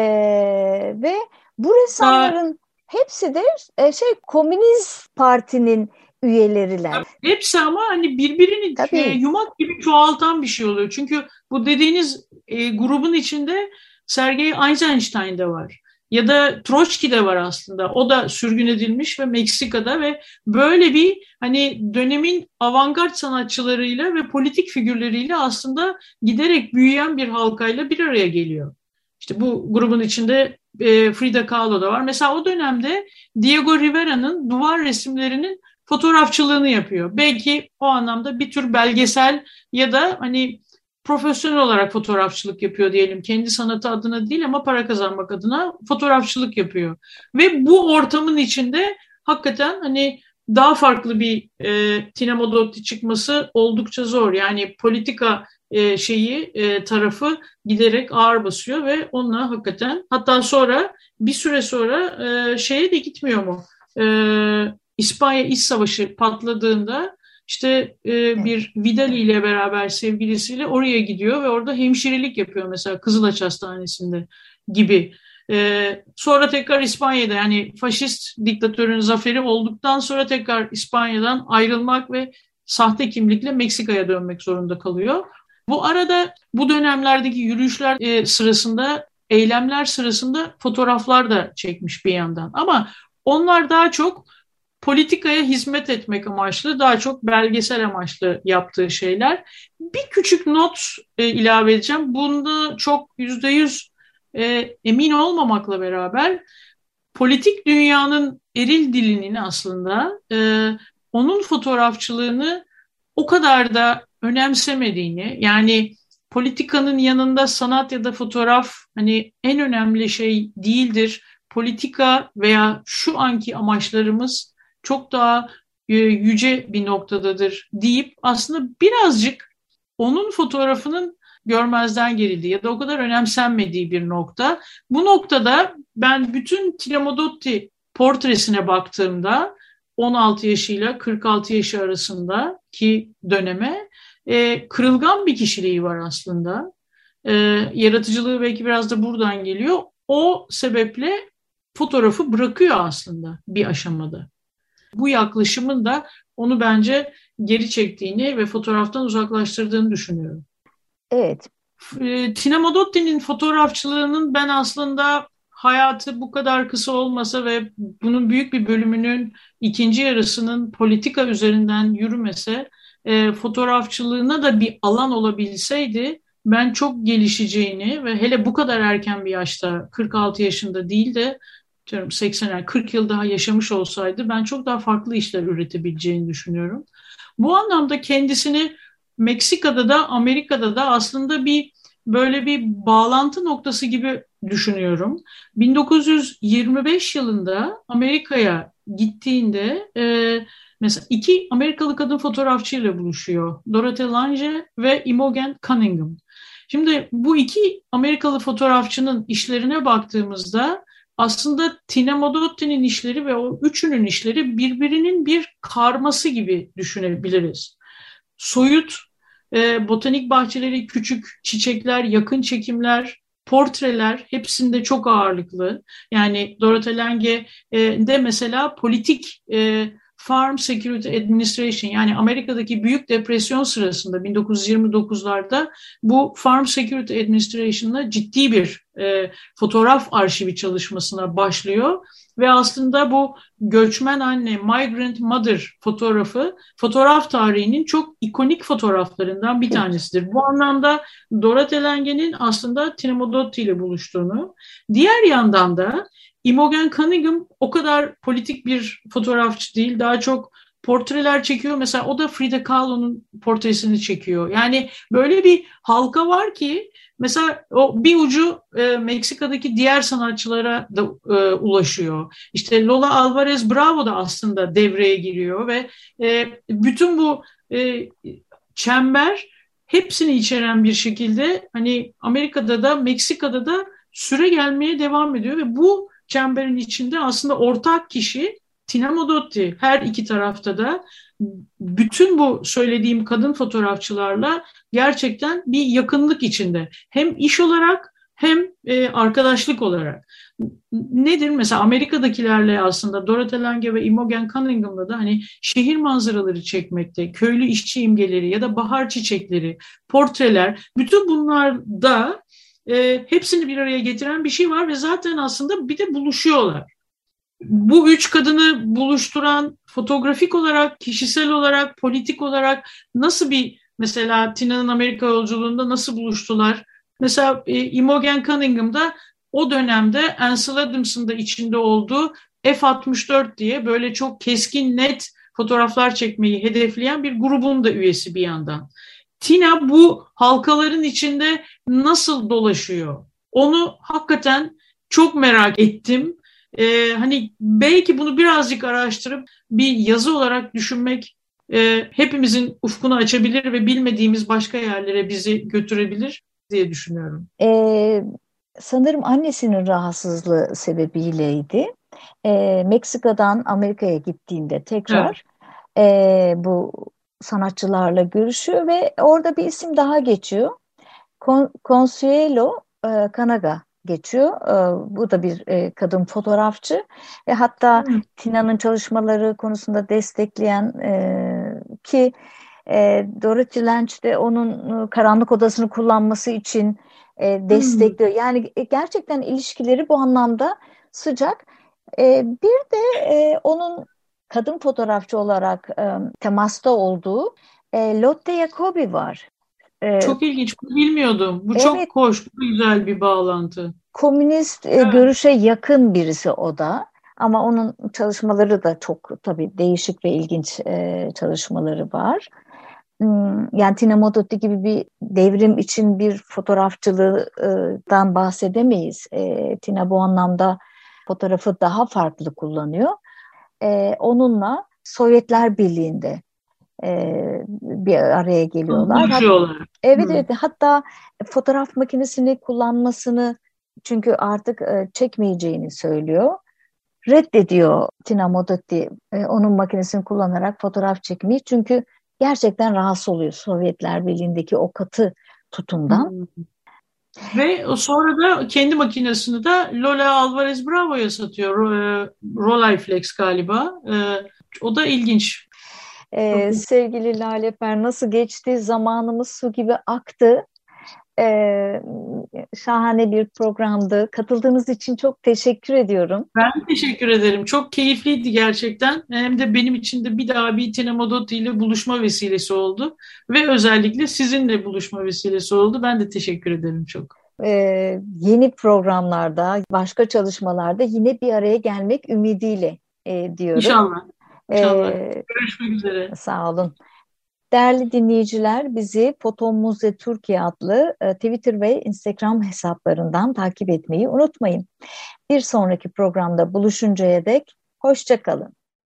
ve 0.96 1.16
bu 1.58 1.74
ressamların 1.84 2.52
Aa, 2.52 2.58
hepsi 2.88 3.34
de 3.34 3.44
e, 3.78 3.92
şey 3.92 4.08
Komünist 4.28 5.16
Parti'nin 5.16 5.90
üyeleriler. 6.24 7.04
Hepsi 7.22 7.60
ama 7.60 7.82
hani 7.88 8.18
birbirini 8.18 8.76
Tabii. 8.76 8.98
E, 8.98 9.10
yumak 9.10 9.58
gibi 9.58 9.80
çoğaltan 9.82 10.42
bir 10.42 10.48
şey 10.48 10.66
oluyor. 10.66 10.90
Çünkü 10.90 11.26
bu 11.52 11.66
dediğiniz 11.66 12.28
e, 12.48 12.70
grubun 12.70 13.14
içinde 13.14 13.70
Sergey 14.08 14.54
Eisenstein 14.70 15.38
de 15.38 15.48
var. 15.48 15.82
Ya 16.16 16.28
da 16.28 16.62
Troçki 16.64 17.12
de 17.12 17.26
var 17.26 17.36
aslında. 17.36 17.92
O 17.94 18.10
da 18.10 18.30
sürgün 18.30 18.68
edilmiş 18.68 19.20
ve 19.20 19.26
Meksika'da 19.26 20.02
ve 20.02 20.22
böyle 20.48 20.94
bir 20.94 21.18
hani 21.40 21.82
dönemin 21.94 22.50
avantgard 22.60 23.14
sanatçılarıyla 23.14 24.16
ve 24.16 24.28
politik 24.28 24.70
figürleriyle 24.70 25.36
aslında 25.36 25.98
giderek 26.22 26.74
büyüyen 26.74 27.18
bir 27.18 27.28
halkayla 27.28 27.90
bir 27.90 28.00
araya 28.00 28.28
geliyor. 28.28 28.76
İşte 29.20 29.42
bu 29.42 29.74
grubun 29.74 30.00
içinde 30.00 30.58
e, 30.80 31.14
Frida 31.14 31.46
Kahlo 31.46 31.82
da 31.82 31.92
var. 31.92 32.02
Mesela 32.02 32.36
o 32.36 32.46
dönemde 32.46 33.08
Diego 33.42 33.80
Rivera'nın 33.80 34.50
duvar 34.50 34.84
resimlerinin 34.84 35.62
fotoğrafçılığını 35.86 36.70
yapıyor. 36.70 37.12
Belki 37.14 37.70
o 37.80 37.86
anlamda 37.86 38.40
bir 38.40 38.52
tür 38.52 38.74
belgesel 38.74 39.44
ya 39.72 39.92
da 39.92 40.18
hani 40.20 40.60
profesyonel 41.06 41.60
olarak 41.60 41.92
fotoğrafçılık 41.92 42.62
yapıyor 42.62 42.94
diyelim. 42.94 43.22
Kendi 43.22 43.50
sanatı 43.50 43.90
adına 43.90 44.30
değil 44.30 44.46
ama 44.46 44.64
para 44.64 44.88
kazanmak 44.88 45.32
adına 45.32 45.74
fotoğrafçılık 45.88 46.58
yapıyor. 46.58 46.98
Ve 47.36 47.66
bu 47.66 47.94
ortamın 47.94 48.38
içinde 48.38 48.98
hakikaten 49.24 49.82
hani 49.82 50.20
daha 50.50 50.76
farklı 50.76 51.20
bir 51.20 51.50
e, 51.66 52.02
Tina 52.12 52.36
Modotti 52.36 52.84
çıkması 52.84 53.52
oldukça 53.54 54.04
zor. 54.06 54.34
Yani 54.34 54.76
politika 54.80 55.46
e, 55.72 55.98
şeyi 55.98 56.52
e, 56.54 56.84
tarafı 56.84 57.38
giderek 57.66 58.10
ağır 58.12 58.44
basıyor 58.44 58.86
ve 58.86 59.10
onunla 59.12 59.50
hakikaten 59.50 60.04
hatta 60.10 60.42
sonra 60.42 60.94
bir 61.20 61.34
süre 61.34 61.62
sonra 61.62 62.26
e, 62.26 62.58
şeye 62.58 62.92
de 62.92 62.98
gitmiyor 62.98 63.44
mu? 63.44 63.64
E, 64.00 64.06
İspanya 64.98 65.44
İç 65.44 65.60
Savaşı 65.60 66.16
patladığında 66.16 67.18
işte 67.48 67.96
e, 68.06 68.46
bir 68.46 68.74
Vidali 68.76 69.20
ile 69.20 69.44
beraber 69.44 69.90
sevgilisiyle 69.90 70.68
oraya 70.68 71.00
gidiyor 71.00 71.44
ve 71.44 71.50
orada 71.50 71.74
hemşirelik 71.74 72.38
yapıyor 72.38 72.68
mesela 72.68 73.02
Kızılaç 73.02 73.42
Hastanesi'nde 73.42 74.28
gibi. 74.68 75.14
E, 75.52 76.04
sonra 76.16 76.50
tekrar 76.50 76.82
İspanya'da 76.82 77.34
yani 77.34 77.76
faşist 77.76 78.38
diktatörün 78.46 79.00
zaferi 79.00 79.42
olduktan 79.42 80.00
sonra 80.00 80.26
tekrar 80.26 80.68
İspanya'dan 80.72 81.46
ayrılmak 81.48 82.12
ve 82.12 82.32
sahte 82.66 83.10
kimlikle 83.10 83.52
Meksika'ya 83.52 84.08
dönmek 84.08 84.44
zorunda 84.44 84.80
kalıyor. 84.80 85.24
Bu 85.70 85.86
arada 85.86 86.34
bu 86.54 86.70
dönemlerdeki 86.70 87.40
yürüyüşler 87.40 87.98
e, 88.00 88.26
sırasında, 88.26 89.06
eylemler 89.30 89.86
sırasında 89.86 90.56
fotoğraflar 90.60 91.30
da 91.30 91.52
çekmiş 91.56 92.06
bir 92.06 92.14
yandan. 92.14 92.52
Ama 92.54 92.90
onlar 93.26 93.70
daha 93.70 93.92
çok 93.92 94.26
politikaya 94.86 95.44
hizmet 95.44 95.90
etmek 95.90 96.28
amaçlı, 96.28 96.80
daha 96.80 97.00
çok 97.00 97.24
belgesel 97.24 97.86
amaçlı 97.86 98.42
yaptığı 98.46 98.90
şeyler. 98.90 99.44
Bir 99.80 100.10
küçük 100.12 100.48
not 100.48 100.80
e, 101.18 101.28
ilave 101.28 101.74
edeceğim. 101.74 102.14
Bunda 102.14 102.78
çok 102.78 103.10
yüzde 103.18 103.50
yüz 103.50 103.90
e, 104.38 104.76
emin 104.84 105.12
olmamakla 105.12 105.82
beraber 105.82 106.44
politik 107.14 107.68
dünyanın 107.68 108.42
eril 108.56 108.94
dilinin 108.94 109.36
aslında 109.36 110.20
e, 110.32 110.70
onun 111.12 111.42
fotoğrafçılığını 111.42 112.66
o 113.16 113.26
kadar 113.26 113.74
da 113.74 114.06
önemsemediğini 114.22 115.38
yani 115.40 115.96
politikanın 116.30 116.98
yanında 116.98 117.48
sanat 117.48 117.92
ya 117.92 118.04
da 118.04 118.12
fotoğraf 118.12 118.74
hani 118.98 119.34
en 119.44 119.60
önemli 119.60 120.10
şey 120.10 120.52
değildir. 120.58 121.24
Politika 121.50 122.32
veya 122.38 122.82
şu 122.86 123.20
anki 123.20 123.56
amaçlarımız 123.56 124.55
çok 124.86 125.12
daha 125.12 125.50
e, 125.90 125.96
yüce 125.96 126.66
bir 126.70 126.86
noktadadır 126.86 127.70
deyip 127.74 128.14
aslında 128.22 128.70
birazcık 128.82 129.56
onun 129.98 130.32
fotoğrafının 130.32 131.18
görmezden 131.46 132.18
gerildiği 132.18 132.52
ya 132.52 132.64
da 132.64 132.70
o 132.70 132.80
kadar 132.80 133.00
önemsenmediği 133.00 133.92
bir 133.92 134.10
nokta. 134.10 134.60
Bu 134.90 135.06
noktada 135.06 135.76
ben 135.96 136.34
bütün 136.34 136.78
Tilamodotti 136.78 137.70
portresine 137.94 138.68
baktığımda 138.68 139.56
16 139.98 140.48
yaşıyla 140.48 140.98
46 140.98 141.54
yaşı 141.54 141.82
arasındaki 141.82 143.12
döneme 143.30 143.90
e, 144.26 144.68
kırılgan 144.68 145.26
bir 145.26 145.36
kişiliği 145.36 145.84
var 145.84 145.98
aslında. 145.98 146.74
E, 147.26 147.34
yaratıcılığı 147.74 148.42
belki 148.42 148.66
biraz 148.66 148.92
da 148.92 149.04
buradan 149.04 149.44
geliyor. 149.44 149.80
O 150.08 150.48
sebeple 150.50 151.12
fotoğrafı 151.78 152.34
bırakıyor 152.34 152.76
aslında 152.80 153.40
bir 153.48 153.66
aşamada. 153.66 154.30
Bu 155.00 155.10
yaklaşımın 155.10 155.86
da 155.86 156.08
onu 156.38 156.60
bence 156.60 157.14
geri 157.44 157.70
çektiğini 157.70 158.38
ve 158.38 158.46
fotoğraftan 158.46 159.06
uzaklaştırdığını 159.06 159.92
düşünüyorum. 159.92 160.46
Evet. 161.12 161.50
E, 162.00 162.34
Tina 162.34 162.60
Modotti'nin 162.60 163.20
fotoğrafçılığının 163.20 164.34
ben 164.34 164.50
aslında 164.50 165.28
hayatı 165.50 166.22
bu 166.22 166.32
kadar 166.32 166.70
kısa 166.70 166.92
olmasa 166.92 167.46
ve 167.46 167.72
bunun 167.78 168.30
büyük 168.30 168.54
bir 168.54 168.68
bölümünün 168.68 169.34
ikinci 169.62 170.02
yarısının 170.02 170.72
politika 170.72 171.26
üzerinden 171.26 171.94
yürümese 171.94 172.70
e, 173.06 173.32
fotoğrafçılığına 173.32 174.44
da 174.44 174.60
bir 174.60 174.80
alan 174.82 175.12
olabilseydi 175.12 176.22
ben 176.46 176.74
çok 176.74 177.06
gelişeceğini 177.06 178.04
ve 178.04 178.22
hele 178.22 178.46
bu 178.46 178.54
kadar 178.54 178.80
erken 178.80 179.26
bir 179.26 179.32
yaşta 179.32 179.90
46 179.92 180.44
yaşında 180.44 180.90
değil 180.90 181.16
de 181.16 181.40
diyorum 181.88 182.12
80 182.12 182.66
40 182.66 182.94
yıl 182.94 183.10
daha 183.10 183.26
yaşamış 183.26 183.72
olsaydı 183.72 184.30
ben 184.30 184.44
çok 184.44 184.66
daha 184.66 184.80
farklı 184.80 185.16
işler 185.16 185.44
üretebileceğini 185.44 186.28
düşünüyorum. 186.28 186.86
Bu 187.38 187.58
anlamda 187.58 188.02
kendisini 188.02 188.76
Meksika'da 189.18 189.90
da 189.90 190.10
Amerika'da 190.10 190.76
da 190.76 190.86
aslında 190.86 191.46
bir 191.46 191.72
böyle 192.08 192.46
bir 192.46 192.62
bağlantı 192.66 193.46
noktası 193.46 193.86
gibi 193.86 194.24
düşünüyorum. 194.50 195.24
1925 195.56 197.16
yılında 197.16 197.78
Amerika'ya 197.88 198.72
gittiğinde 198.98 199.92
e, 199.98 200.04
mesela 200.82 201.06
iki 201.10 201.48
Amerikalı 201.52 201.96
kadın 201.96 202.18
fotoğrafçıyla 202.18 202.98
buluşuyor. 202.98 203.62
Dorothy 203.74 204.10
Lange 204.10 204.66
ve 204.78 205.04
Imogen 205.06 205.56
Cunningham. 205.68 206.18
Şimdi 206.68 207.10
bu 207.12 207.38
iki 207.38 207.84
Amerikalı 207.92 208.40
fotoğrafçının 208.40 209.26
işlerine 209.28 209.86
baktığımızda 209.86 210.85
aslında 211.18 211.78
Tina 211.88 212.18
Modotti'nin 212.18 212.84
işleri 212.84 213.26
ve 213.26 213.36
o 213.36 213.60
üçünün 213.62 214.06
işleri 214.06 214.58
birbirinin 214.58 215.26
bir 215.26 215.56
karması 215.62 216.30
gibi 216.30 216.72
düşünebiliriz. 216.78 217.78
Soyut, 218.38 219.00
e, 219.56 219.88
botanik 219.88 220.30
bahçeleri, 220.30 220.88
küçük 220.88 221.26
çiçekler, 221.44 222.04
yakın 222.04 222.42
çekimler, 222.42 223.20
portreler 223.46 224.26
hepsinde 224.30 224.84
çok 224.84 225.08
ağırlıklı. 225.08 225.84
Yani 226.12 226.58
Dorothy 226.62 226.98
Lange 226.98 227.46
e, 227.72 227.80
de 227.80 228.18
mesela 228.18 228.76
politik 228.76 229.44
e, 229.54 229.90
Farm 230.18 230.58
Security 230.58 231.18
Administration 231.18 231.92
yani 231.92 232.16
Amerika'daki 232.16 232.84
büyük 232.84 233.10
depresyon 233.10 233.64
sırasında 233.64 234.18
1929'larda 234.18 235.72
bu 236.04 236.34
Farm 236.38 236.66
Security 236.66 237.20
Administration'la 237.20 238.10
ciddi 238.10 238.52
bir 238.52 238.85
e, 239.00 239.32
fotoğraf 239.60 240.08
arşivi 240.12 240.56
çalışmasına 240.56 241.36
başlıyor 241.36 242.06
ve 242.38 242.52
aslında 242.52 243.12
bu 243.12 243.36
göçmen 243.60 244.20
anne, 244.20 244.58
migrant 244.58 245.20
mother 245.20 245.72
fotoğrafı 245.80 246.56
fotoğraf 246.78 247.32
tarihinin 247.32 247.86
çok 247.86 248.16
ikonik 248.22 248.64
fotoğraflarından 248.64 249.62
bir 249.62 249.70
tanesidir. 249.70 250.34
Bu 250.34 250.46
anlamda 250.46 251.04
Dorothy 251.42 251.84
Lange'nin 251.84 252.36
aslında 252.40 252.96
Tinamodotti 252.96 253.62
ile 253.62 253.80
buluştuğunu, 253.80 254.56
diğer 254.94 255.24
yandan 255.24 255.78
da 255.78 256.08
Imogen 256.44 256.92
Cunningham 256.96 257.48
o 257.60 257.70
kadar 257.70 258.16
politik 258.16 258.66
bir 258.66 259.02
fotoğrafçı 259.14 259.76
değil. 259.76 260.00
Daha 260.00 260.20
çok 260.20 260.52
portreler 260.84 261.44
çekiyor. 261.44 261.78
Mesela 261.78 262.06
o 262.06 262.18
da 262.18 262.28
Frida 262.28 262.64
Kahlo'nun 262.64 263.28
portresini 263.42 264.02
çekiyor. 264.02 264.50
Yani 264.50 264.90
böyle 265.12 265.44
bir 265.44 265.66
halka 265.84 266.28
var 266.28 266.54
ki 266.54 266.92
mesela 267.20 267.66
o 267.72 268.04
bir 268.04 268.16
ucu 268.16 268.60
e, 268.76 268.98
Meksika'daki 268.98 269.76
diğer 269.76 270.02
sanatçılara 270.02 270.88
da 270.96 271.02
e, 271.36 271.54
ulaşıyor. 271.54 272.34
İşte 272.54 272.86
Lola 272.86 273.20
Alvarez 273.20 273.70
Bravo 273.70 274.06
da 274.06 274.16
aslında 274.16 274.76
devreye 274.76 275.16
giriyor 275.16 275.68
ve 275.68 275.90
e, 276.22 276.48
bütün 276.70 277.18
bu 277.18 277.44
e, 277.72 278.10
çember 278.76 279.48
hepsini 279.86 280.32
içeren 280.32 280.84
bir 280.84 280.94
şekilde 280.94 281.70
hani 281.74 282.14
Amerika'da 282.20 282.84
da 282.84 282.96
Meksika'da 282.96 283.66
da 283.66 283.86
süre 284.12 284.50
gelmeye 284.50 285.00
devam 285.00 285.36
ediyor 285.36 285.58
ve 285.58 285.76
bu 285.76 286.10
çemberin 286.28 286.78
içinde 286.78 287.20
aslında 287.20 287.58
ortak 287.58 288.10
kişi 288.10 288.60
Tina 288.88 289.12
Modotti 289.12 289.78
her 289.80 290.02
iki 290.02 290.26
tarafta 290.26 290.78
da 290.78 291.04
bütün 291.80 292.38
bu 292.38 292.62
söylediğim 292.66 293.26
kadın 293.26 293.54
fotoğrafçılarla 293.54 294.64
gerçekten 294.92 295.64
bir 295.68 295.86
yakınlık 295.86 296.44
içinde. 296.44 296.90
Hem 297.10 297.38
iş 297.38 297.60
olarak 297.60 298.14
hem 298.36 298.60
e, 298.86 299.08
arkadaşlık 299.08 299.82
olarak. 299.82 300.28
Nedir? 301.12 301.50
Mesela 301.50 301.82
Amerika'dakilerle 301.82 302.82
aslında 302.82 303.28
Dorothy 303.28 303.62
Lange 303.62 303.94
ve 303.94 304.04
Imogen 304.04 304.48
Cunningham'la 304.54 305.10
da 305.10 305.18
hani 305.18 305.42
şehir 305.62 305.96
manzaraları 305.96 306.62
çekmekte, 306.62 307.32
köylü 307.32 307.66
işçi 307.66 308.02
imgeleri 308.02 308.50
ya 308.50 308.62
da 308.62 308.76
bahar 308.76 309.10
çiçekleri, 309.10 309.78
portreler, 310.10 310.90
bütün 310.98 311.28
bunlarda 311.28 312.44
e, 312.90 313.26
hepsini 313.30 313.68
bir 313.68 313.78
araya 313.78 314.00
getiren 314.00 314.44
bir 314.44 314.50
şey 314.50 314.70
var 314.70 314.88
ve 314.88 314.96
zaten 314.96 315.38
aslında 315.38 315.90
bir 315.90 315.98
de 315.98 316.14
buluşuyorlar. 316.14 316.95
Bu 317.62 318.10
üç 318.12 318.30
kadını 318.30 318.96
buluşturan 318.96 319.78
fotoğrafik 319.86 320.56
olarak, 320.56 321.00
kişisel 321.00 321.50
olarak, 321.50 321.98
politik 321.98 322.42
olarak 322.42 322.90
nasıl 323.16 323.50
bir 323.50 323.80
mesela 324.00 324.54
Tina'nın 324.54 324.88
Amerika 324.88 325.26
yolculuğunda 325.26 325.90
nasıl 325.90 326.18
buluştular? 326.18 326.84
Mesela 327.20 327.64
e, 327.68 327.84
Imogen 327.84 328.44
Cunningham'da 328.44 329.14
o 329.52 329.72
dönemde 329.72 330.36
Ansel 330.38 330.78
Adams'ın 330.78 331.28
da 331.28 331.34
içinde 331.34 331.78
olduğu 331.78 332.34
F-64 332.64 333.58
diye 333.58 333.86
böyle 333.86 334.14
çok 334.14 334.42
keskin 334.42 334.98
net 334.98 335.32
fotoğraflar 335.58 336.16
çekmeyi 336.16 336.64
hedefleyen 336.64 337.24
bir 337.24 337.40
grubun 337.40 337.84
da 337.84 337.92
üyesi 337.92 338.36
bir 338.36 338.42
yandan. 338.42 338.90
Tina 339.40 339.90
bu 339.90 340.28
halkaların 340.36 341.04
içinde 341.04 341.64
nasıl 341.88 342.50
dolaşıyor? 342.50 343.26
Onu 343.52 343.98
hakikaten 344.02 344.78
çok 345.10 345.36
merak 345.36 345.80
ettim. 345.80 346.38
Ee, 346.78 347.14
hani 347.14 347.52
belki 347.60 348.18
bunu 348.18 348.38
birazcık 348.38 348.84
araştırıp 348.84 349.50
bir 349.72 349.92
yazı 349.92 350.38
olarak 350.38 350.74
düşünmek 350.74 351.36
e, 351.74 352.08
hepimizin 352.12 352.78
ufkunu 352.82 353.16
açabilir 353.16 353.74
ve 353.74 353.86
bilmediğimiz 353.86 354.50
başka 354.50 354.78
yerlere 354.78 355.30
bizi 355.30 355.68
götürebilir 355.68 356.44
diye 356.72 356.90
düşünüyorum. 356.90 357.48
Ee, 357.62 358.24
sanırım 358.80 359.26
annesinin 359.26 359.88
rahatsızlığı 359.88 360.76
sebebiyleydi. 360.76 361.94
Ee, 362.46 362.84
Meksika'dan 362.86 363.64
Amerika'ya 363.66 364.18
gittiğinde 364.18 364.84
tekrar 364.84 365.44
evet. 365.96 366.12
e, 366.12 366.54
bu 366.58 366.92
sanatçılarla 367.42 368.22
görüşüyor 368.22 368.88
ve 368.88 369.14
orada 369.22 369.56
bir 369.58 369.66
isim 369.66 369.98
daha 369.98 370.20
geçiyor. 370.20 370.72
Con 371.46 371.72
Consuelo 371.86 372.80
e, 373.06 373.30
Kanaga 373.34 373.85
geçiyor. 374.06 374.62
E, 374.62 375.06
bu 375.16 375.32
da 375.32 375.44
bir 375.44 375.64
e, 375.68 375.92
kadın 375.92 376.26
fotoğrafçı 376.26 377.06
ve 377.48 377.54
hatta 377.54 378.04
hmm. 378.04 378.22
Tina'nın 378.38 378.78
çalışmaları 378.78 379.56
konusunda 379.58 380.10
destekleyen 380.10 381.00
e, 381.00 381.84
ki 382.04 382.34
e, 382.90 383.28
Dorothy 383.42 383.86
Lange 383.86 384.14
de 384.24 384.38
onun 384.38 385.04
e, 385.06 385.10
karanlık 385.10 385.52
odasını 385.52 385.90
kullanması 385.90 386.52
için 386.52 386.98
e, 387.38 387.70
destekliyor. 387.70 388.32
Hmm. 388.32 388.38
Yani 388.38 388.74
gerçekten 388.92 389.42
ilişkileri 389.42 390.10
bu 390.10 390.16
anlamda 390.16 390.78
sıcak. 391.12 391.66
E, 392.20 392.46
bir 392.64 392.92
de 392.92 393.20
e, 393.20 393.60
onun 393.64 394.06
kadın 394.50 394.80
fotoğrafçı 394.80 395.38
olarak 395.38 395.90
e, 396.00 396.12
temasta 396.40 396.90
olduğu 396.90 397.56
e, 397.94 398.22
Lotte 398.22 398.58
Jacobi 398.58 399.14
var. 399.14 399.50
E, 400.06 400.22
çok 400.22 400.44
ilginç, 400.44 400.76
bunu 400.84 400.96
bilmiyordum. 400.96 401.62
Bu 401.64 401.72
evet, 401.72 401.82
çok 401.82 402.16
hoş, 402.16 402.48
bu 402.48 402.60
güzel 402.60 403.08
bir 403.08 403.20
bağlantı. 403.20 403.94
Komünist 404.14 404.86
evet. 404.86 405.12
görüşe 405.12 405.50
yakın 405.50 406.14
birisi 406.14 406.52
o 406.52 406.78
da. 406.78 407.06
Ama 407.38 407.64
onun 407.64 407.96
çalışmaları 408.14 408.84
da 408.84 409.00
çok 409.00 409.32
tabii 409.44 409.78
değişik 409.78 410.26
ve 410.26 410.30
ilginç 410.30 410.80
e, 410.86 411.30
çalışmaları 411.36 412.10
var. 412.14 412.48
Hmm, 413.22 413.78
yani 413.78 413.96
Tina 413.96 414.16
Modotti 414.16 414.60
gibi 414.60 414.84
bir 414.84 415.06
devrim 415.22 415.78
için 415.78 416.20
bir 416.20 416.42
fotoğrafçılıktan 416.50 418.36
bahsedemeyiz. 418.36 419.28
E, 419.32 419.78
Tina 419.78 420.10
bu 420.10 420.20
anlamda 420.20 420.78
fotoğrafı 421.28 421.76
daha 421.82 422.06
farklı 422.06 422.56
kullanıyor. 422.56 423.12
E, 423.84 424.16
onunla 424.20 424.86
Sovyetler 425.04 425.78
Birliği'nde 425.78 426.42
e, 427.04 427.42
bir 427.82 428.16
araya 428.16 428.66
geliyorlar. 428.66 429.30
Hatta, 429.30 429.68
evet 430.04 430.28
evet 430.32 430.50
hatta 430.58 431.04
fotoğraf 431.46 431.96
makinesini 431.96 432.60
kullanmasını 432.60 433.58
çünkü 434.04 434.32
artık 434.32 434.82
e, 434.82 435.10
çekmeyeceğini 435.14 435.92
söylüyor. 435.92 436.54
Reddediyor 437.28 438.10
Tina 438.26 438.48
Modotti 438.48 439.10
e, 439.32 439.46
onun 439.46 439.72
makinesini 439.72 440.24
kullanarak 440.24 440.82
fotoğraf 440.82 441.24
çekmeyi 441.24 441.64
çünkü 441.64 442.04
gerçekten 442.40 442.96
rahatsız 442.96 443.30
oluyor 443.30 443.52
Sovyetler 443.52 444.28
Birliği'ndeki 444.28 444.78
o 444.78 444.92
katı 444.92 445.34
tutumdan. 445.72 446.30
Hmm. 446.30 446.66
Ve 447.58 447.86
sonra 447.98 448.38
da 448.38 448.68
kendi 448.68 448.96
makinesini 448.96 449.64
de 449.64 449.92
Lola 449.94 450.36
Alvarez 450.36 450.88
Bravo'ya 450.88 451.30
satıyor. 451.30 451.92
E, 451.92 452.30
Rolleiflex 452.58 453.32
galiba. 453.32 453.94
E, 454.12 454.16
o 454.82 454.96
da 454.96 455.06
ilginç. 455.06 455.65
Ee, 456.32 456.74
sevgili 456.74 457.40
Lale 457.40 457.72
Per 457.72 458.04
nasıl 458.04 458.32
geçti? 458.32 458.78
Zamanımız 458.78 459.50
su 459.50 459.72
gibi 459.72 459.94
aktı. 460.08 460.68
Ee, 461.40 462.02
şahane 462.78 463.32
bir 463.32 463.46
programdı. 463.46 464.30
Katıldığınız 464.32 464.90
için 464.90 465.16
çok 465.16 465.44
teşekkür 465.44 465.94
ediyorum. 465.94 466.46
Ben 466.56 466.86
teşekkür 466.88 467.28
ederim. 467.28 467.66
Çok 467.66 467.92
keyifliydi 467.92 468.52
gerçekten. 468.52 469.24
Hem 469.32 469.60
de 469.60 469.74
benim 469.74 469.96
için 469.96 470.26
de 470.26 470.38
bir 470.38 470.48
daha 470.48 470.78
bir 470.78 470.94
Tinemodotti 470.94 471.58
ile 471.58 471.80
buluşma 471.80 472.22
vesilesi 472.22 472.74
oldu. 472.74 473.18
Ve 473.50 473.70
özellikle 473.70 474.28
sizinle 474.28 474.86
buluşma 474.86 475.26
vesilesi 475.26 475.76
oldu. 475.76 476.00
Ben 476.04 476.20
de 476.20 476.30
teşekkür 476.30 476.72
ederim 476.72 477.06
çok. 477.06 477.36
Ee, 477.64 478.20
yeni 478.40 478.72
programlarda, 478.72 479.82
başka 479.92 480.26
çalışmalarda 480.26 481.04
yine 481.04 481.42
bir 481.42 481.54
araya 481.54 481.78
gelmek 481.78 482.30
ümidiyle 482.30 482.98
e, 483.26 483.58
diyorum. 483.58 483.78
İnşallah. 483.78 484.35
İnşallah. 484.72 485.12
Ee, 485.12 485.44
Görüşmek 485.48 485.92
üzere. 485.92 486.36
Sağ 486.36 486.70
olun. 486.70 486.96
Değerli 487.74 488.12
dinleyiciler 488.12 488.96
bizi 488.96 489.36
Foto 489.42 489.74
Muze 489.74 490.18
Türkiye 490.18 490.62
adlı 490.62 491.16
e, 491.22 491.34
Twitter 491.34 491.82
ve 491.82 492.02
Instagram 492.02 492.64
hesaplarından 492.64 493.54
takip 493.54 493.90
etmeyi 493.90 494.28
unutmayın. 494.28 494.88
Bir 495.50 495.60
sonraki 495.60 496.10
programda 496.10 496.74
buluşuncaya 496.74 497.46
dek 497.46 497.74
hoşçakalın. 498.00 498.74